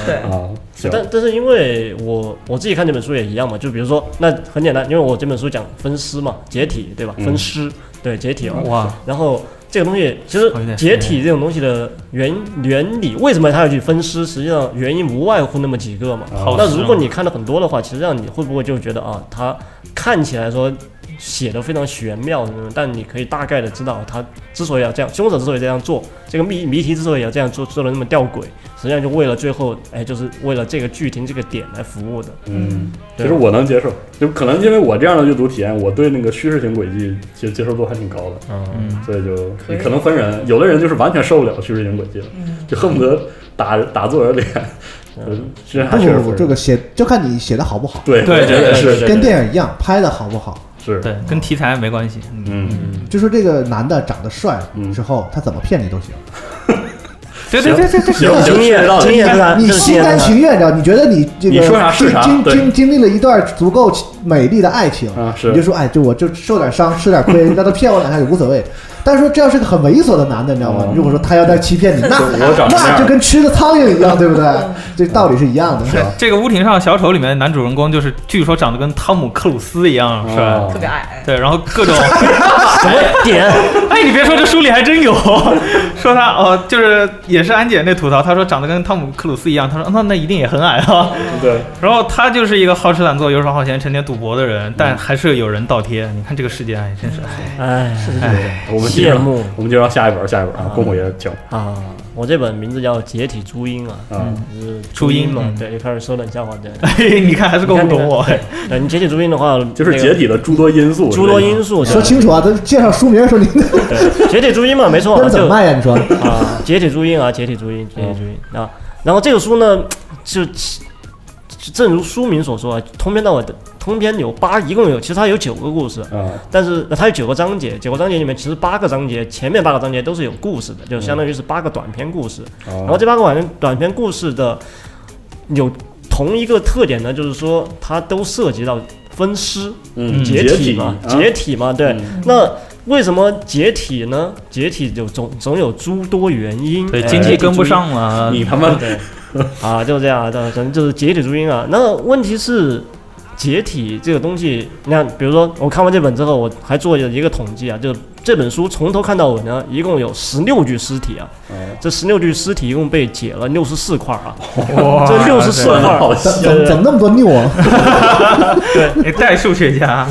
[0.05, 0.49] 对， 啊，
[0.91, 7.13] 但但是因为我我自己看这本书也一样嘛，就比如说那很简单，因为我这本书讲分尸嘛，解体对吧？
[7.17, 7.71] 嗯分尸
[8.01, 8.61] 对解体嘛。
[8.65, 14.25] 哇，然后这个东西其实解体这种东西的原原理，为什么它要去分尸？
[14.25, 16.25] 实际上原因无外乎那么几个嘛。
[16.57, 19.55] 那如果你看的很多的话，其实让你会不会就觉得啊，它
[19.95, 20.71] 看起来说
[21.17, 24.23] 写的非常玄妙，但你可以大概的知道他
[24.53, 28.43] 之所以要这样，凶手之所以这样做，这个谜谜题之所以要这样做，做的那么吊诡，
[28.81, 32.29] 实际上就为了最后，哎，就是为了这个剧情这个点来服务的。
[32.45, 39.77] 嗯，其实我能接受，就可能因为我这样的阅读体验，我对那个叙事型轨迹其实接受度还挺高的，嗯，所以就可以。
[39.77, 43.19] 可能分人，有的人就是完全受不了叙事型轨迹了，嗯，就恨不得
[43.55, 44.47] 打打作者脸，
[45.17, 45.49] 嗯。
[45.65, 46.35] 其实不不不，还确实分人。
[46.37, 50.57] 这个写就看你写的好不好，对对真的是跟电影一样，拍的好不好。
[50.83, 52.19] 是，对，跟题材没关系。
[52.45, 52.69] 嗯，
[53.09, 56.09] 就说这个男的长得帅嗯之后，他怎么骗你都行，
[57.49, 60.71] 对对对对对，行行经验经验是你心甘情愿，你知道？
[60.71, 68.63] 你觉得你这个你说是经经经经历了一段足够美丽的爱情，啊是你就说哎，就我就受点伤，吃点亏， 让他骗我两下也无所谓。
[69.03, 70.93] 但是说这要是个很猥琐的男的，你知道吗哦？
[70.95, 74.45] 如果说他要再欺骗你，那那就跟吃的苍蝇一样，对不对？
[74.95, 76.07] 这道理是一样的，是吧？
[76.17, 81.23] 这个《屋顶上的小丑》里面的男主人公就是据说长得跟汤姆克鲁斯一样是吧特别矮。
[81.25, 81.95] 对，然后各种，
[82.81, 83.45] 什么点？
[83.89, 85.13] 哎，你别说，这书里还真有，
[85.97, 91.09] 说他哦，就是也是安姐那吐槽，他说长得跟汤姆克鲁斯一样，他说那那一定也很矮啊。
[91.41, 96.07] 对，然后他就是一个好吃懒做、游手好闲、成天赌博的人，但还是有人倒贴。
[96.15, 97.19] 你看这个世界，哎，真是
[97.59, 101.75] 哎，哎，哎，我们接着谢幕我们就让下一本，下一本啊，啊公虎爷请啊！
[102.15, 106.71] 我这本名字叫《解体朱茵》啊，啊，就是朱茵嘛，嗯对，又开始说冷笑话，对。
[106.95, 108.23] 嘿，你看还是够不懂我。
[108.25, 112.39] 对，对你解体朱茵的话，就是解体的诸多因素，诸多因素，说清楚啊！
[112.39, 113.47] 都介绍书名的时候，你
[113.89, 115.75] 对，解体朱茵嘛，没错，这是怎么就卖呀？
[115.75, 118.69] 你说啊，解体朱茵啊，解体朱茵，解体朱茵啊。
[119.03, 119.83] 然后这个书呢，
[120.23, 120.51] 就就
[121.71, 132.41] 正如书名所说啊，通篇到尾的通篇有八，一共有其实它有九个故事，嗯，但是它有九个章节，九个章节里面其实八个章节前面八个章节都是有故事的，就相当于是八个短篇故事。
[132.65, 134.57] 然后这八个短篇短篇故事的
[135.49, 135.71] 有
[136.09, 138.79] 同一个特点呢，就是说它都涉及到
[139.11, 141.87] 分尸、嗯，解体嘛，啊解体嘛，对。
[141.93, 142.21] 嗯。
[142.25, 142.49] 那
[142.85, 144.33] 为什么解体呢？
[144.49, 148.29] 解体就总总有诸多原因，对，哎经济跟不上了。
[148.31, 148.99] 你他妈对，
[149.61, 151.65] 啊，就是这样，这反正就是解体注音啊。
[151.69, 152.81] 那问题是，
[153.35, 157.93] 解体这个东西，你看，比如说我看完这本之后，我还做了一个统计啊，就
[158.23, 164.35] 这本书从头看到尾呢，一共有十六具尸体啊，哦这十六具尸体一共被解了六十四块啊，
[164.77, 167.49] 哇这六十四块，好怎细，怎么怎么那么多六啊？
[168.73, 170.07] 对你代数学家，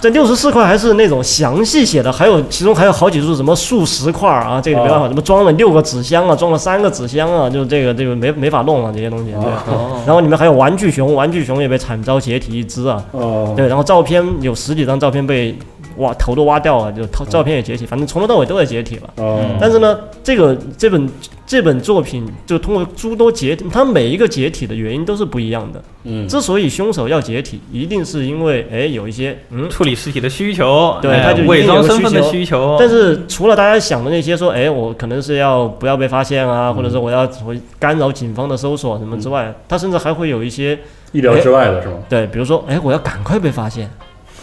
[0.00, 9.32] 这六十四块还是那种详细写的，还有其中还有好几处什么数十块啊，这个没办法，哦什么装了六个纸箱啊，装了三个纸箱啊，就是这个这个没没法弄啊这些东西。
[9.32, 13.02] 对，哦然后里面还有玩具熊，玩具熊也被惨遭解体一只啊。
[13.12, 15.56] 哦，对，然后照片有十几张照片被
[15.98, 19.10] 挖头都挖掉了，就照照片也解体，反正从头到尾都在解体了。
[19.16, 21.08] 哦，但是呢，这个这本
[21.46, 25.82] 这本作品就通过诸多解体，它每一个解体的原因都是不一样的。
[26.04, 32.76] 嗯，之所以凶手要解体，一定是因为哎有一些嗯处理尸体的需求，哎对他就伪装身份的需求需求。
[32.78, 40.78] 但是除了大家想的那些说，哎，我可能是要不要被发现啊，或者说我要我干扰警方的搜索什么之外，他甚至还会有一些
[41.12, 41.94] 意料之外的是吗？
[42.08, 43.90] 对，比如说，哎，我要赶快被发现，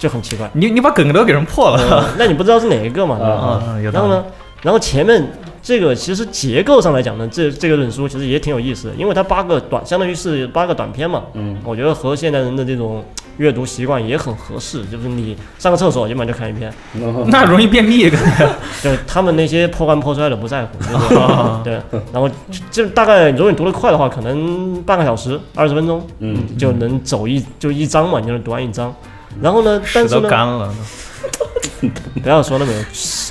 [0.04, 0.50] 就很奇怪。
[0.52, 3.18] 你你把梗都给人破了呃那你不知道是哪一个嘛？
[3.18, 3.80] 对吧啊啊！
[3.82, 3.90] 有。
[3.90, 4.22] 然后呢，
[4.62, 5.26] 然后前面
[5.62, 11.24] 这个其实结构上来讲呢，这这个本书其实也挺有意思的，因为它八个短，相当于是八个短篇嘛。
[11.36, 13.02] 嗯，我觉得和现代人的这种
[13.38, 18.10] 阅读习惯也很合适，就是你上个厕所基本上就看一篇，嗯那容易便秘，
[18.84, 21.16] 对他们那些破罐破摔的不在乎，就是
[21.64, 21.80] 对，
[22.12, 22.30] 然后
[22.70, 28.94] 就大概如果你读得快的话，可能半个小时、二十分钟，嗯，就能走一就一章嘛，你就能读完一章。
[29.42, 30.74] 然后呢，但是呢，干了。
[32.22, 32.80] 不要说那么有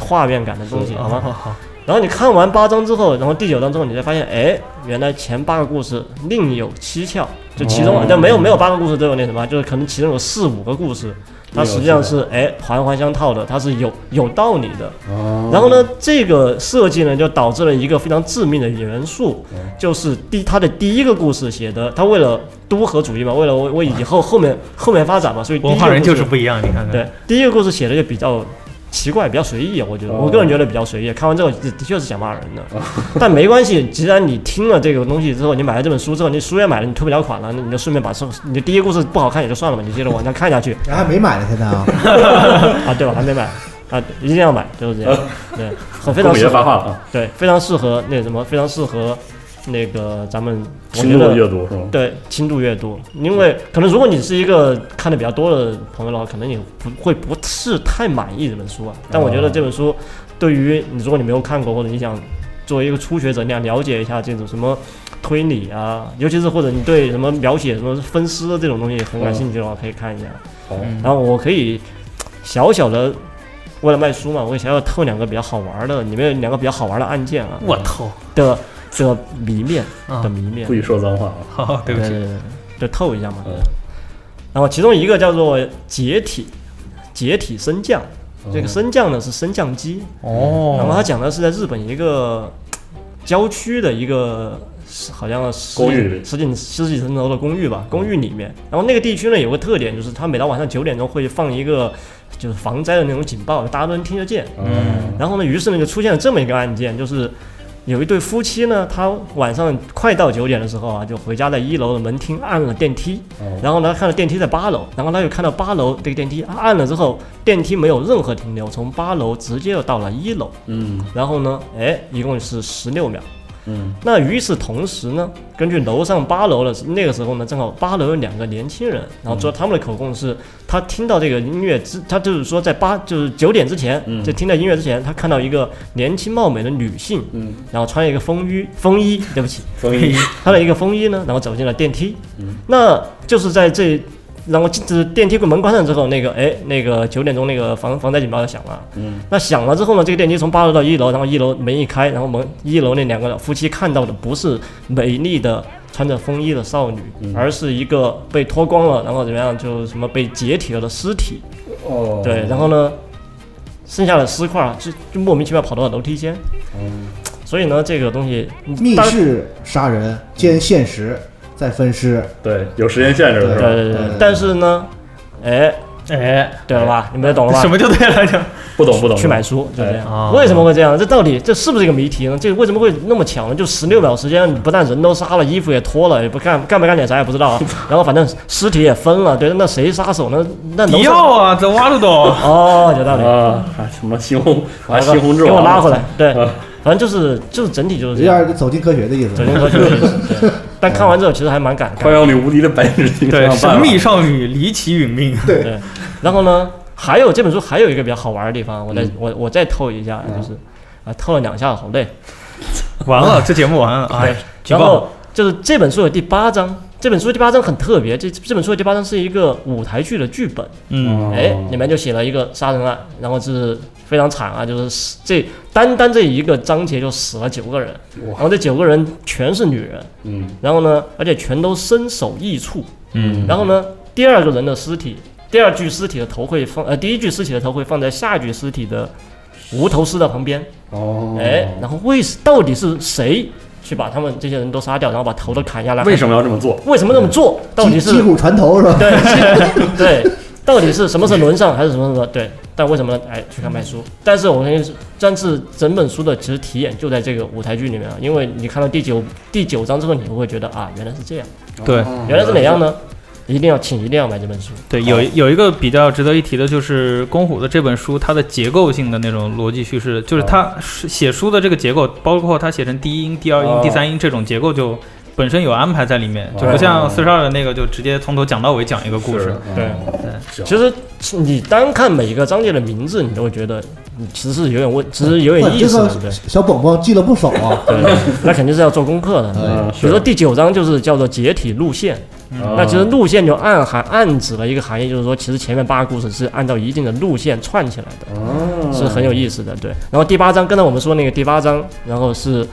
[0.04, 1.20] 画面感的东西，好吗？
[1.22, 11.14] 好好，然后你看完八章之后，然后第九章之后，你才发现，哎，原来前八个故事另有蹊跷，就其中哦但没有没有八个故事都有那什么，就是可能其中有四五个故事，
[11.54, 14.90] 它实际上是哎环环相套的，它是有有道理的。
[15.08, 19.44] 哦然后呢，这个设计呢，就导致了一个非常致命的元素，
[19.78, 26.90] 就是第他的第一个故事写的，他为了都合主义嘛，为了为为以后后面后面发展嘛，所以第一文化人就是不一样，你看看。
[26.90, 28.42] 对，第一个故事写的就比较
[28.92, 30.20] 奇怪，比较随意，我觉得，哦。
[30.22, 31.12] 我个人觉得比较随意。
[31.12, 32.62] 看完之后，的的确是想骂人的，
[33.18, 40.76] 但没关系，既然你听了这个东西之后，你买了这本书之后，你书也买了，你退不了款了，那你就顺便把书，你的第一个故事不好看也就算了吧，你接着往下看下去。
[40.86, 41.84] 然后还没买呢，现在啊，
[42.86, 43.12] 啊，对吧？
[43.16, 43.48] 还没买。
[43.90, 45.18] 啊，一定要买，就是这样，
[45.54, 45.68] 对，
[46.00, 49.16] 很非常适合，对，非常适合那什么，非常适合
[49.66, 50.60] 那个咱们，
[50.92, 51.82] 我轻度的觉得阅读是吗？
[51.90, 58.94] 对，轻度阅读，因为可能如果你是一个看的比较多的朋友的话，可能你不会不是太满意这本书啊。
[59.10, 59.94] 但我觉得这本书
[60.38, 62.18] 对于你，如果你没有看过，或者你想
[62.66, 64.76] 作为一个初学者，你想了解一下这种什么
[65.22, 70.26] 推理啊，尤其是或者你对什么描写什么分尸的这种东西很感兴趣的话，可以看一下。
[70.68, 71.00] 好，嗯。
[71.02, 71.80] 然后我可以
[72.42, 73.12] 小小的
[73.82, 77.58] 为了卖书嘛，我可以小小透两个比较好玩的，里面有两个比较好玩的案件啊。
[77.64, 78.58] 我透的
[78.98, 80.28] 的谜面啊的！
[80.28, 80.74] 谜面不。
[80.74, 82.08] 许说脏话啊，好，对不起。
[82.10, 82.38] 对对对，
[82.80, 83.38] 就透一下嘛。
[83.46, 83.52] 嗯
[84.54, 86.46] 然后其中一个叫做解体，
[87.14, 88.02] 解体升降。
[88.52, 92.52] 这个升降呢是升降机，哦，然后他讲的是在日本一个
[93.24, 94.60] 郊区的一个
[95.10, 98.54] 好像十公寓里十几十几层楼的公寓吧，公寓里面。
[98.70, 101.90] 然后那个地区呢有个特点，就是它每到晚上九点钟会放一个
[102.36, 104.44] 就是防灾的那种警报，大家都能听得见。
[104.58, 107.30] 嗯然后呢，于是呢就出现了这么一个案件，就是
[107.84, 113.58] 有一对夫妻呢，他晚上快到九点的时候啊，就回家在一楼的门厅按了电梯，哦。
[113.60, 121.04] 然后呢看到电梯在八楼，然后他又看到八楼这个电梯按了之后，电梯没有任何停留，从八楼直接就到了一楼，嗯。
[121.12, 123.20] 然后呢，哎，一共是十六秒。
[123.66, 123.94] 嗯。
[124.04, 134.22] 那与此同时呢，根据楼上八楼的那个时候呢，正好八楼有两个年轻人，然后说他们的口供是，他听到这个音乐之，他就是说在八就是九点之前，嗯。
[134.24, 140.14] 就听到音乐之前，他看到一个年轻貌美的女性，嗯，然后穿一个风衣风衣，对不起，风衣。
[140.42, 142.56] 穿了一个风衣呢，然后走进了电梯，嗯。
[142.66, 144.00] 那就是在这
[144.46, 148.82] 然后就是电梯门关上之后，那个哎，那个九点钟那个防防灾警报就响了。
[148.96, 161.40] 嗯，那响了之后呢，这个电梯从八楼到一楼，然后一楼门一开，然后门一楼那两个夫妻看到的不是美丽的穿着风衣的少女，嗯而是一个被脱光了，然后怎么样，就什么被解体了的尸体。
[161.84, 162.92] 哦，对，然后呢，
[163.86, 166.34] 剩下的尸块儿就就莫名其妙跑到了楼梯间。
[166.80, 167.06] 嗯，
[167.44, 171.18] 所以呢，这个东西密室杀人兼现实
[171.62, 173.68] 再分尸，对，有时间限制的是吧？
[173.68, 174.84] 对对对但是呢，
[175.44, 175.72] 哎，
[176.10, 177.08] 哎，对了吧？
[177.12, 177.68] 你们也懂了吧什？
[177.70, 178.36] 么就对了，就
[178.76, 180.04] 不懂不懂，去买书就这样。
[180.06, 180.98] 哎为什么会这样？
[180.98, 182.36] 这到底这是不是一个谜题呢？
[182.40, 183.54] 这个为什么会那么巧呢？
[183.54, 187.60] 就十六秒时间，你不但人都杀了，衣服也脱了，也不干干没干点啥也不知道啊。
[187.88, 190.44] 然后反正尸体也分了，对，那谁杀手呢？
[190.76, 192.10] 那能迪是奥啊，这挖得懂。
[192.42, 193.22] 哦，有道理。
[193.22, 196.02] 啊，还什么猩红，好还猩红之王，给我拉回来。
[196.18, 196.50] 对啊，
[196.82, 198.44] 反正就是就是整体就是这有样。
[198.44, 199.44] 点走进科学的意思走。
[199.44, 200.18] 进科学的意思。
[200.40, 200.50] 对，
[200.82, 202.02] 但看完之后其实还蛮感慨的。
[202.02, 205.38] 快要你无敌的白日梦对，神神秘少女离奇殒命。
[205.46, 205.78] 对，
[206.20, 210.58] 然后呢，还有这本书还有一个比较好玩的地方，我再嗯我我再透一下，就是
[211.04, 212.04] 啊透了两下，好累。
[213.06, 214.34] 完了，这节目完了，哎。
[214.66, 227.92] 然后就是这本书的第八章，这本书的第八章很特别，这这本书的第八章是一个舞台剧的剧本，嗯，哎，里面就写了一个杀人案，然后是非常惨啊，就是死这单单这一个章节就死了九个人，
[228.24, 230.48] 然后这九个人全是女人，嗯。
[230.60, 232.84] 然后呢，而且全都身首异处，
[233.14, 233.48] 嗯。
[233.48, 233.84] 然后呢，
[234.14, 235.16] 第二个人的尸体，
[235.50, 239.10] 第二具尸体的头会放，呃，第一具尸体的头会放在下一具尸体的
[239.72, 243.50] 无头尸的旁边，哦，哎，然后为到底是谁
[243.82, 246.04] 去把他们这些人都杀掉，然后把头都砍下来？
[246.04, 246.78] 为什么要这么做？
[246.86, 247.60] 为什么这么做？
[247.74, 248.96] 到底是击击鼓传头是吧？
[248.98, 249.12] 对
[249.96, 250.30] 对，
[250.64, 252.26] 到底是什么是轮上还是什么什么？
[252.28, 253.20] 对，但为什么呢？
[253.28, 254.02] 哎，去看卖书。
[254.22, 261.46] 但是我跟你说，但是整本书的其实体验就在这个舞台剧里面啊，因为你看到第九第九章之后，你会觉得啊，原来是这样，
[261.84, 262.78] 对哦原来是哪样？
[262.78, 262.94] 呢？
[263.52, 264.72] 一定要请一定要买这本书。
[264.88, 274.98] 对，有有一个比较值得一提的，就是公虎的这本书，它的结构性的那种逻辑叙事，就是他写书的这个结构，包括他写成第一音、第二音哦、第三音这种结构，就
[275.34, 279.84] 本身有安排在里面，就哦不像四十二的那个，就直接从头讲到尾讲一个故事。，对
[280.24, 280.92] 嗯行其实
[281.38, 283.82] 你单看每一个章节的名字，你都会觉得
[284.18, 286.30] 你其实是有点问，其实有点意思的，对。
[286.48, 287.80] 小宝宝记了不少啊。
[287.86, 287.96] 对，
[288.42, 289.54] 那肯定是要做功课的。
[289.56, 292.31] 嗯，比如说第九章就是叫做解体路线，嗯
[292.76, 298.92] 那其实路线就暗含暗指了一个含义，就是说其实前面八个故事是按照一定的路线串起来的，哦。
[298.92, 299.74] 是很有意思的。
[299.76, 302.66] 对，然后第八章，刚才我们说那个第八章，然后是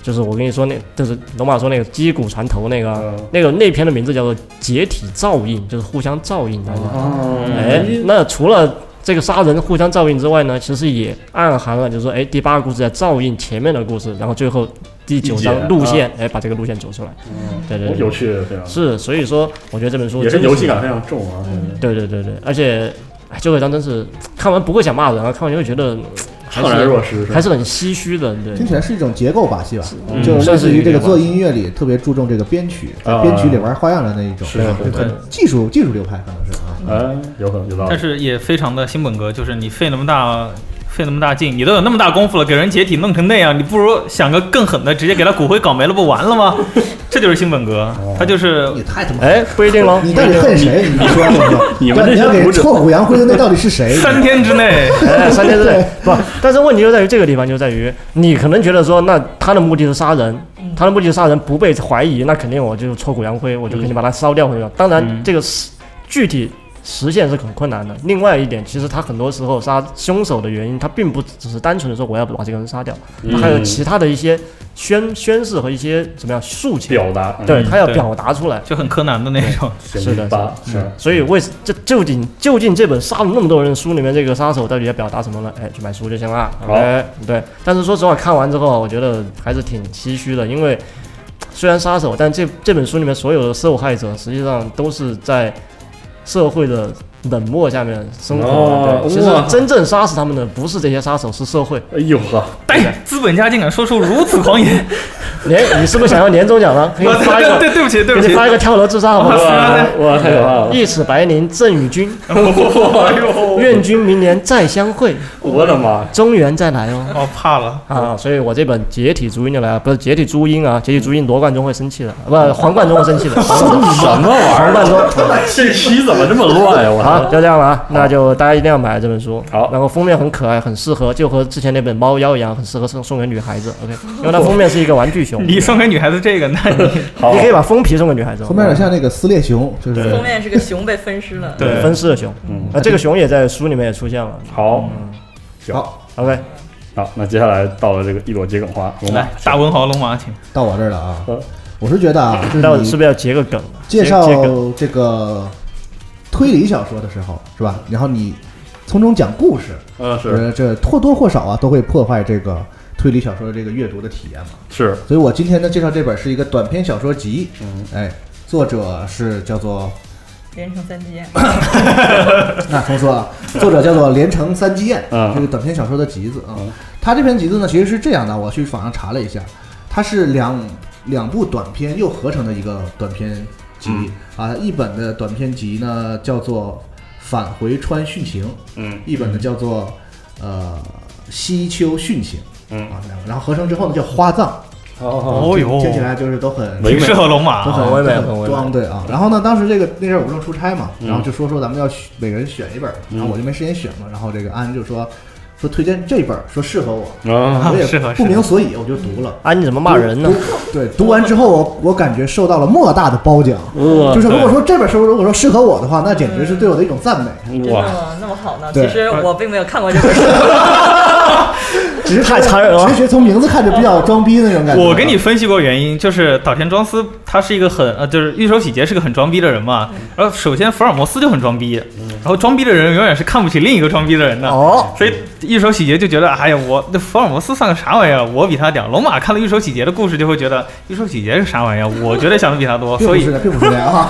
[0.00, 3.16] 就是我跟你说那就是龙马说那个击鼓传头那个嗯。
[3.32, 6.80] 那个那篇的名字叫做解体照应，就是互相照应，大家。
[6.80, 8.72] 哦，哎，那除了
[9.06, 14.66] 这个杀人互相照应之外呢，其实也暗含了，就是说，哎，第八个故事在照应前面的故事，然后最后
[15.06, 17.14] 第九章路线，哎，把这个路线走出来。
[17.28, 21.46] 嗯对对对，有趣，非常是，所以说我觉得这本书也是游戏感非常重啊。
[21.80, 22.92] 对对对对，而且
[23.28, 24.04] 哎，最后一章真是
[24.36, 26.02] 看完不会想骂人啊，看完就会觉觉得还
[26.50, 34.60] 怅然是若失，还是很唏嘘的，对听起来是一种结构把戏吧，嗯就类似于这个做音乐里特别注重这个编曲，编曲里玩花样的那一种，是
[34.92, 36.76] 很技术技术流派可能是啊。
[36.88, 37.90] 哎，有可能有道理。
[37.90, 40.48] 但是也非常的新本格，就是你费那么大
[40.96, 46.56] 费那么大劲，你都有那么大功夫了，给人解体弄成那样，你不如想个更狠的，直接给他骨灰搞没了，不完了吗？
[47.10, 50.86] 这就是新本格，他就是你太他妈，哎，不一定喽，你到底恨谁？
[50.98, 53.94] 你说说说， 你们这你要给些读者臭虎扬灰的那到底是谁？
[53.96, 60.36] 三天之内， 哎，三天之内不，但是问题就在于这个地方，就在于你可能觉得说，那他的目的是杀人，
[60.74, 64.70] 他的目的是杀人不被怀疑，那肯定我就挫骨扬灰，我就肯定把他烧掉或者。
[64.76, 65.70] 当然嗯，这个是
[66.08, 66.50] 具体
[66.88, 67.94] 实现是很困难的。
[68.04, 72.96] 另外一点，其实他很多时候杀凶手的原因，他并不只是单纯的说我要把这个人杀掉，
[73.32, 74.38] 他还有其他的一些
[74.76, 78.62] 宣宣誓和一些怎么样诉求，表达，对他要表达出来。
[78.64, 79.68] 就很柯南的那种。
[79.94, 85.52] 嗯，是的八是所以为这究竟究竟这本杀了那么多人书里面，这个杀手到底要表达什么呢？
[85.60, 86.48] 哎，去买书就行了。
[86.64, 87.42] 好 OK，对。
[87.64, 90.78] 但是说实话，看完之后，我觉得还是挺唏嘘的，因为
[91.50, 95.52] 虽然杀手，但这这本书里面所有的受害者，实际上都是在
[96.26, 96.92] 社会的
[97.30, 98.48] 冷漠下面生活。
[98.48, 101.78] 哦对，其实哇真正杀死他们的不是这些杀手，是社会。
[101.94, 104.86] 哎呦呵，哎，资本家竟敢说出如此狂言！
[105.46, 106.90] 年，你是不是想要年终奖呢？
[106.96, 109.36] 可以发一个，对对不起对不起给你，发一个跳楼自杀好吗？
[109.36, 110.68] 哇哇，太可怕了！
[110.72, 115.14] 一尺白绫赠与君， 哎呦，愿君明年再相会。
[115.40, 116.04] 我的妈！
[116.12, 117.06] 中原再来哦。
[117.14, 123.40] 哦怕了，啊，所以我这本解体朱音就来了，不是解体朱茵啊，解体朱茵罗贯中会生气的，啊不，黄贯中会生气的。
[123.40, 124.50] 黄什么玩意儿？
[124.56, 124.98] 黄贯中，
[125.54, 126.90] 这期怎么这么乱呀？
[126.90, 129.42] 我好，就这样了啊，那就大家一定要买这本书。
[129.50, 129.70] 好。
[129.72, 133.72] 然后封面很可爱，很适合，就和之前那本猫妖一样，很适合送送给女孩子。
[133.82, 135.42] OK， 因为它封面是一个玩具熊。
[135.46, 136.90] 你送给女孩子这个，那你
[137.20, 137.32] 好。
[137.32, 141.54] 你可以把封皮送给女孩子，封面有点像那个撕裂熊，就是封面是个熊被分尸了。
[141.58, 141.80] 对。
[141.82, 142.68] 分尸的熊，嗯。
[142.72, 144.38] 那，这个熊也在书里面也出现了。
[144.54, 144.88] 好，
[145.60, 145.74] 行
[146.16, 146.38] ，OK，
[146.94, 150.32] 好，那接下来到了这个一朵桔梗花，龙马来大文豪龙马，请。
[150.52, 151.16] 到我这儿了啊。
[151.28, 151.38] 嗯。
[151.78, 153.60] 我是觉得啊，就待会儿是你是不是要截个梗？
[153.86, 154.26] 介绍
[154.74, 155.46] 这个
[156.36, 157.80] 推理小说的时候，是吧？
[157.88, 158.34] 然后你
[158.86, 162.62] 从中讲故事，嗯是呃，这或多或少啊都会破坏这个
[162.98, 164.48] 推理小说的这个阅读的体验嘛。
[164.68, 168.12] 是，所以我今天呢介绍这本是一个短篇小说集，嗯哎，
[168.46, 169.90] 作者是叫做
[170.54, 171.26] 连城三级燕，
[172.68, 173.28] 那重说啊，
[173.58, 176.70] 作者叫做连城三基宴，嗯这个短篇小说的集子啊嗯。
[177.00, 179.40] 他这篇集子呢，其实是这样的，我去网上查了一下，
[179.88, 180.60] 它是两
[181.06, 183.34] 两部短篇又合成的一个短篇
[183.86, 184.54] 集、嗯啊。
[184.56, 186.82] 一本的短篇集呢叫做
[187.20, 188.44] 《返回川殉情》，
[188.76, 189.92] 嗯一本呢叫做
[190.40, 190.78] 呃
[191.30, 194.48] 《西丘殉情》嗯，啊，两个，然后合成之后呢叫《花葬》，
[195.04, 197.76] 哦哦哟听起来就是都很唯美挺适合龙马都啊。
[197.76, 199.04] 很都很唯美很唯美很装对啊。
[199.08, 205.08] 然后呢，当时这个那阵儿我正出差嘛，嗯然后就说说咱们要选每个人选一本，然后我就没时间选嘛，然后这个安就说
[205.58, 209.34] 说推荐这本，说适合我，啊我也 适合不明所以，我就读了。
[209.42, 210.30] 啊，你怎么骂人呢？
[210.72, 217.30] 对，读完之后我我感觉受到了莫大的褒奖，哇就是如果说这本书如果说适合我的话，那简直是对我的一种赞美。
[217.70, 218.70] 哇，真的那么好呢？
[218.72, 220.20] 对其实我并没有看过这本书。
[222.06, 224.82] 只是太残忍了只是觉从名字看着比较装逼那种感觉。
[224.82, 229.90] 我给你分析过原因，就是岛田庄司他是一个很呃，就是玉手洗洁是个很装逼的人嘛。
[230.14, 231.74] 然后首先福尔摩斯就很装逼，
[232.22, 234.48] 然后装逼的人永远是看不起另一个装逼的人的。
[234.48, 238.24] 哦，所以玉手洗洁就觉得，哎呀，我那福尔摩斯算个啥玩意儿？
[238.24, 238.86] 我比他屌。
[238.88, 241.88] 龙马看了玉手洗洁的故事，就会觉得玉手洗洁是啥玩意儿？
[242.02, 242.98] 我觉得想的比他多。
[242.98, 244.06] 所以并不是的，并不是这样啊。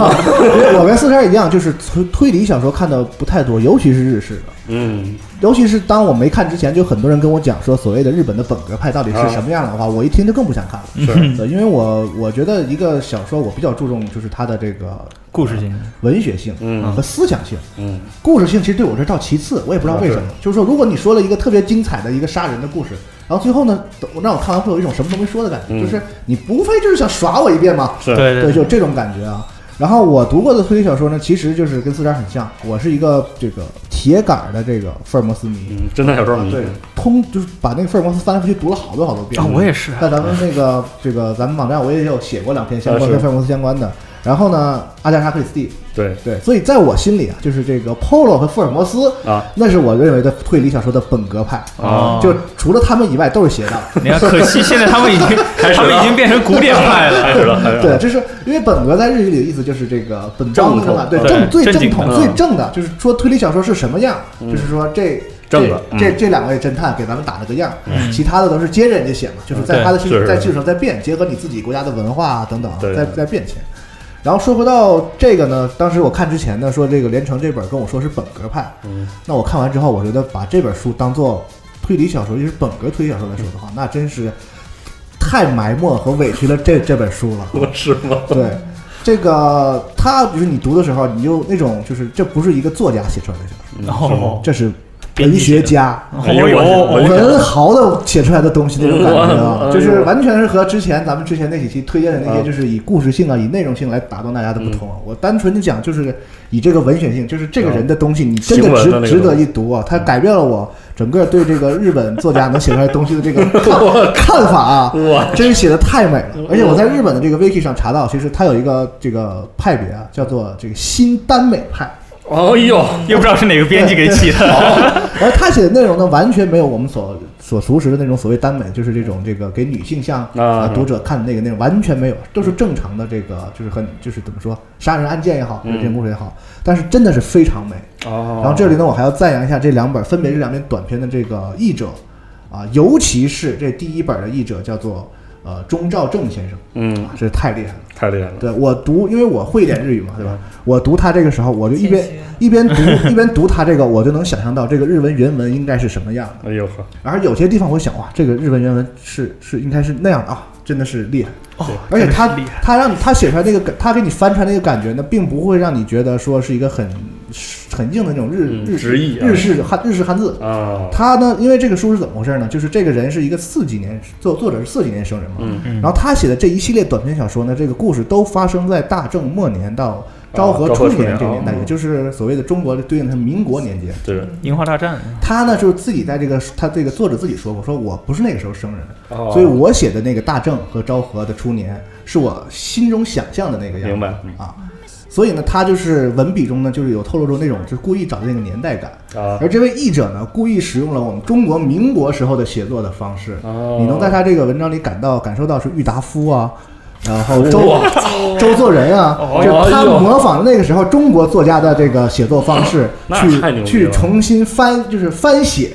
[0.79, 4.43] 我跟四十一样，就是推推理小说看的不太多，尤其是日式的。
[4.69, 10.87] 嗯尤其是当我没看之前，就很多人跟我讲说，所谓的日本的本格派到底是什么样的话，我一听就更不想看了。
[10.97, 14.99] 是对，因为我我觉得一个小说，我比较注重就是它的这个
[15.31, 17.59] 故事性，文学性嗯和思想性。
[17.77, 20.23] 嗯故事性其实对我这倒其次，我也不知道为什么。
[20.41, 22.91] 就是说，如果你说了一个特别精彩的一个杀人的故事，
[23.29, 23.85] 然后最后呢，
[24.15, 27.93] 我让我看完会有一种什么都没说的感觉，嗯就是你无非就是想耍我一遍嘛。
[28.01, 29.47] 是对对，就这种感觉啊。
[29.79, 33.63] 然后我读过的推理小说呢，其实就是跟四十很像，我是一个这个
[33.97, 35.57] 铁杆的这个福尔摩斯迷。
[35.71, 39.43] 嗯，侦探小说迷，对，通就是把那个福尔摩斯翻来覆去读了好多好多遍。
[39.43, 39.91] 啊，我也是。
[39.99, 43.91] 在咱们那个这个咱们网站，我也有写过两篇相关跟福尔摩斯相关的。
[44.27, 46.15] 然后呢，阿加莎克里斯蒂，对。
[46.25, 49.45] 对，所以在我心里啊，就是这个 Polo 和福尔摩斯，啊。
[49.55, 51.65] 那是我认为的推理小说的本格派。
[51.81, 53.77] 啊，就除了他们以外都是邪道。
[54.03, 55.39] 你看，可惜现在他们已经，
[55.75, 57.23] 他们已经变成古典派了。
[57.23, 67.73] 开始了，对，了，这是因为本格在日语里的意思就是这个本正的嘛，对对正最正统正最正的，就是说推理小说是什么样，就是说这正的这这嗯这两位侦探给咱们打了个样，
[68.13, 70.27] 其他的都是接着人家写嘛，就是在他的基是是。
[70.27, 72.95] 在基础上在变，结合你自己国家的文化啊等等啊，对。
[72.95, 73.57] 再再变迁。
[74.27, 79.07] 然后说回到这个呢，当时我看之前呢，说这个连城这本跟我说是本格派，嗯。
[79.25, 81.47] 那我看完之后，我觉得把这本书当做
[81.81, 84.33] 推理小说，就是本格推理小说来说的话，那真是
[85.21, 87.47] 太埋没和委屈了这这本书了。
[87.53, 88.19] 我 是吗？
[88.27, 88.51] 对，
[89.05, 93.45] 这个他就是你读的时候，你就那种就是这不是一个作家写出来的
[93.87, 94.73] 小说，哦，这是
[95.19, 96.03] 文学家。
[96.13, 104.97] 文豪的写出来的东西那种感觉啊，嗯就是完全是和之前咱们之前那几期推荐的那些，嗯就是以故事性啊、以内容性来打动大家的不同啊。
[105.05, 106.15] 我单纯的讲，就是
[106.51, 109.85] 以这个文学性，就是这个人的东西，你真的值值得一读啊。
[109.87, 113.79] 他改变了我整个对这个日本作家能写出来东西的这个 看
[114.15, 114.93] 看法啊。
[115.13, 121.89] 哇，真是写的太美了，而且我在日本的这个 wiki 上查到，其实他有一个这个派别啊，叫做这个新耽美派，
[122.29, 124.39] 哎呦，又不知道是哪个编辑给起的。
[125.21, 137.77] 而他写的内容呢，完全没有我们所所熟识的那种所谓耽美，就是这种这个给女性向啊读者看的那个内容，完全没有，都是正常的这个，就是很就是怎么说，杀人案件也好，这些故事也好，但是真的是非常美。
[138.05, 141.87] 哦，然后这里呢，我还要赞扬一下这两本，分别这两篇短篇的这个译者
[142.51, 145.11] 啊，尤其是这第一本的译者叫做
[145.47, 147.75] 呃钟兆正先生嗯啊，，这太厉害了。
[147.95, 150.37] 太厉害了，对我读，因为我会一点日语嘛，对吧？
[150.65, 152.07] 我读他这个时候，我就一边
[152.39, 152.75] 一边读
[153.09, 156.51] 一边读他这个，我就能想象到这个日文原文应该是什么样的。
[156.51, 161.31] 哎呦呵，而有些地方我想，哇，这个日文原文是是应该是那样的啊，真的是厉害。
[161.57, 166.87] 哦而且他他让你他写出来那个感，他给你翻出来那个感觉呢，并不会让你觉得说是一个很
[167.73, 170.37] 很硬的那种日嗯日直译啊日式汉日式汉字。
[170.41, 172.49] 啊，他呢，因为这个书是怎么回事呢？
[172.49, 183.95] 就是这个人是一个四几年作作者是四几年生人嘛，嗯嗯然后他写的这一系列短篇小说呢，这个故事都发生在大正末年到昭和初年年这个年代，哦也就是所谓的中国的对应的民国年间。
[184.05, 193.89] 对，樱花大战，他呢，就是自己在这个他这个作者自己说过，说我不是那个时候生人，哦所以我写的那个大正和昭和的初年是我心中想象的那个样子。
[193.89, 194.55] 明白嗯啊。
[195.17, 198.91] 所以呢，他就是文笔中呢，就是有透露出那种就是故意找的那个年代感。
[199.15, 203.39] 啊而这位译者呢，故意使用了我们中国民国时候的写作的方式。
[203.43, 206.53] 哦你能在他这个文章里感到感受到是郁达夫啊，
[207.09, 207.63] 然后周
[208.39, 215.71] 周作人啊，哦就他模仿那个时候中国作家的这个写作方式， 那去去重新翻，就是翻写。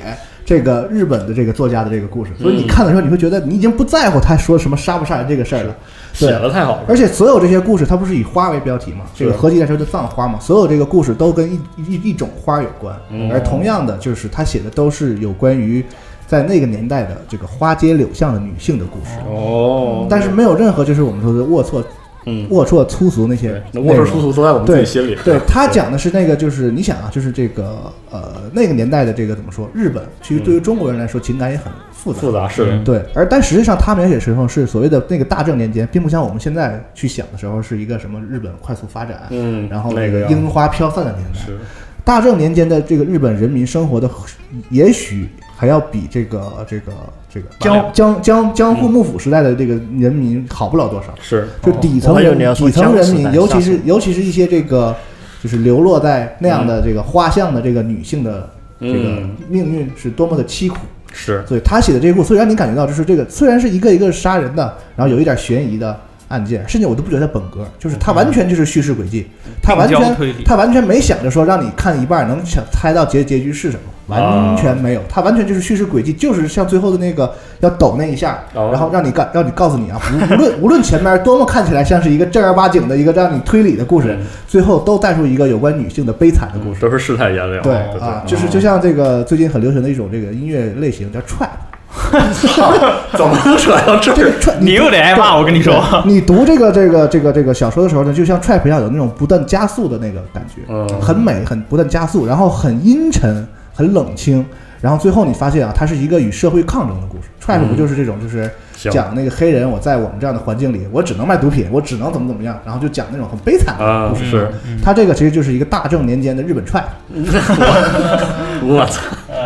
[0.52, 5.74] 这个日本的这个作家的这个故事，所以你看的时候，你会觉得你已经不在乎他说什么杀不杀人这个事儿了，
[6.12, 9.06] 写对，的太好了，而且所有这些故事，它不是以花为标题嘛？
[9.16, 12.94] 这个合集来说就葬花嘛，所有这个故事都跟一一一种花有关。
[13.12, 13.32] 嗯。
[13.32, 15.82] 而同样的，就是他写的都是有关于
[16.28, 21.82] 在那个年代的这个花街柳巷的女性的故事，哦，但是没有任何就是我们说的龌龊、
[22.26, 23.62] 嗯，龌龊粗俗那些。
[23.74, 29.70] 龌龊粗俗都在我们自己心里，对 他讲的是那个，就是你想啊，就是这个呃那个年代的这个怎么说？
[29.74, 32.20] 日本其实对于中国人来说，情感也很复杂。
[32.20, 41.40] 复杂是对，而但实际上他描写时候是所谓的那个大正年间，并不像我们现在去想的时候是一个什么日本快速发展，嗯，然后那个樱花飘散的年代。
[41.40, 41.58] 是
[42.04, 44.10] 大正年间的这个日本人民生活的，
[44.72, 45.30] 也许
[45.62, 46.92] 还要比这个这个
[47.32, 51.14] 这个江江江江户幕府时代的这个人民好不了多少。
[51.22, 54.96] 是，就底层人底层人民，尤其是尤其是一些这个
[55.40, 58.50] 就是流落在那样的这个花巷的这个女性的
[58.80, 59.38] 这个嗯。
[59.50, 60.78] 命运是多么的凄苦。
[61.14, 65.96] 是，所以他写的这个故事，所以让你感觉到就是这个虽然是一个一个杀人的，然后有一点悬疑的
[66.30, 69.28] 案件，甚至我都不觉得它本格，就是他完全就是叙事轨迹，
[69.62, 73.84] 他完全他完全没想着说让你看一半能想猜到结结局是什么，
[74.20, 86.82] 完全没有，它完全就是叙事轨迹，就是像最后的那个要抖那一下，哦然后让你告让你告诉你啊，无无论无论前面多么看起来像是一个正儿八经的一个让你推理的故事嗯，最后都带出一个有关女性的悲惨的故事。
[86.82, 91.50] 都是世态炎凉，对对啊，就是就像这个最近很流行的一种这个音乐类型叫 trap。
[93.18, 94.14] 怎么能扯到这？
[94.14, 95.84] 这个 trap，你又得挨骂，我跟你说。
[96.06, 103.46] 你读这个这个这个这个小说的时候呢，就像 trap 一样，有那种不断加速的那个感觉，嗯很美，很不断加速，然后很阴沉，
[103.82, 104.46] 很冷清，
[104.80, 107.24] 然后最后你发现啊，它是一个与社会抗争的故事。
[107.44, 108.48] trap 不就是这种，就是
[108.92, 114.30] 讲那个黑人，我在我们这样的环境里，我只能卖毒品，我只能怎么怎么样，然后就讲那种很悲惨的啊故事。
[114.30, 114.52] 是，
[114.84, 116.84] 它这个其实就是一个大正年间的日本 trap。
[118.64, 119.02] 我操，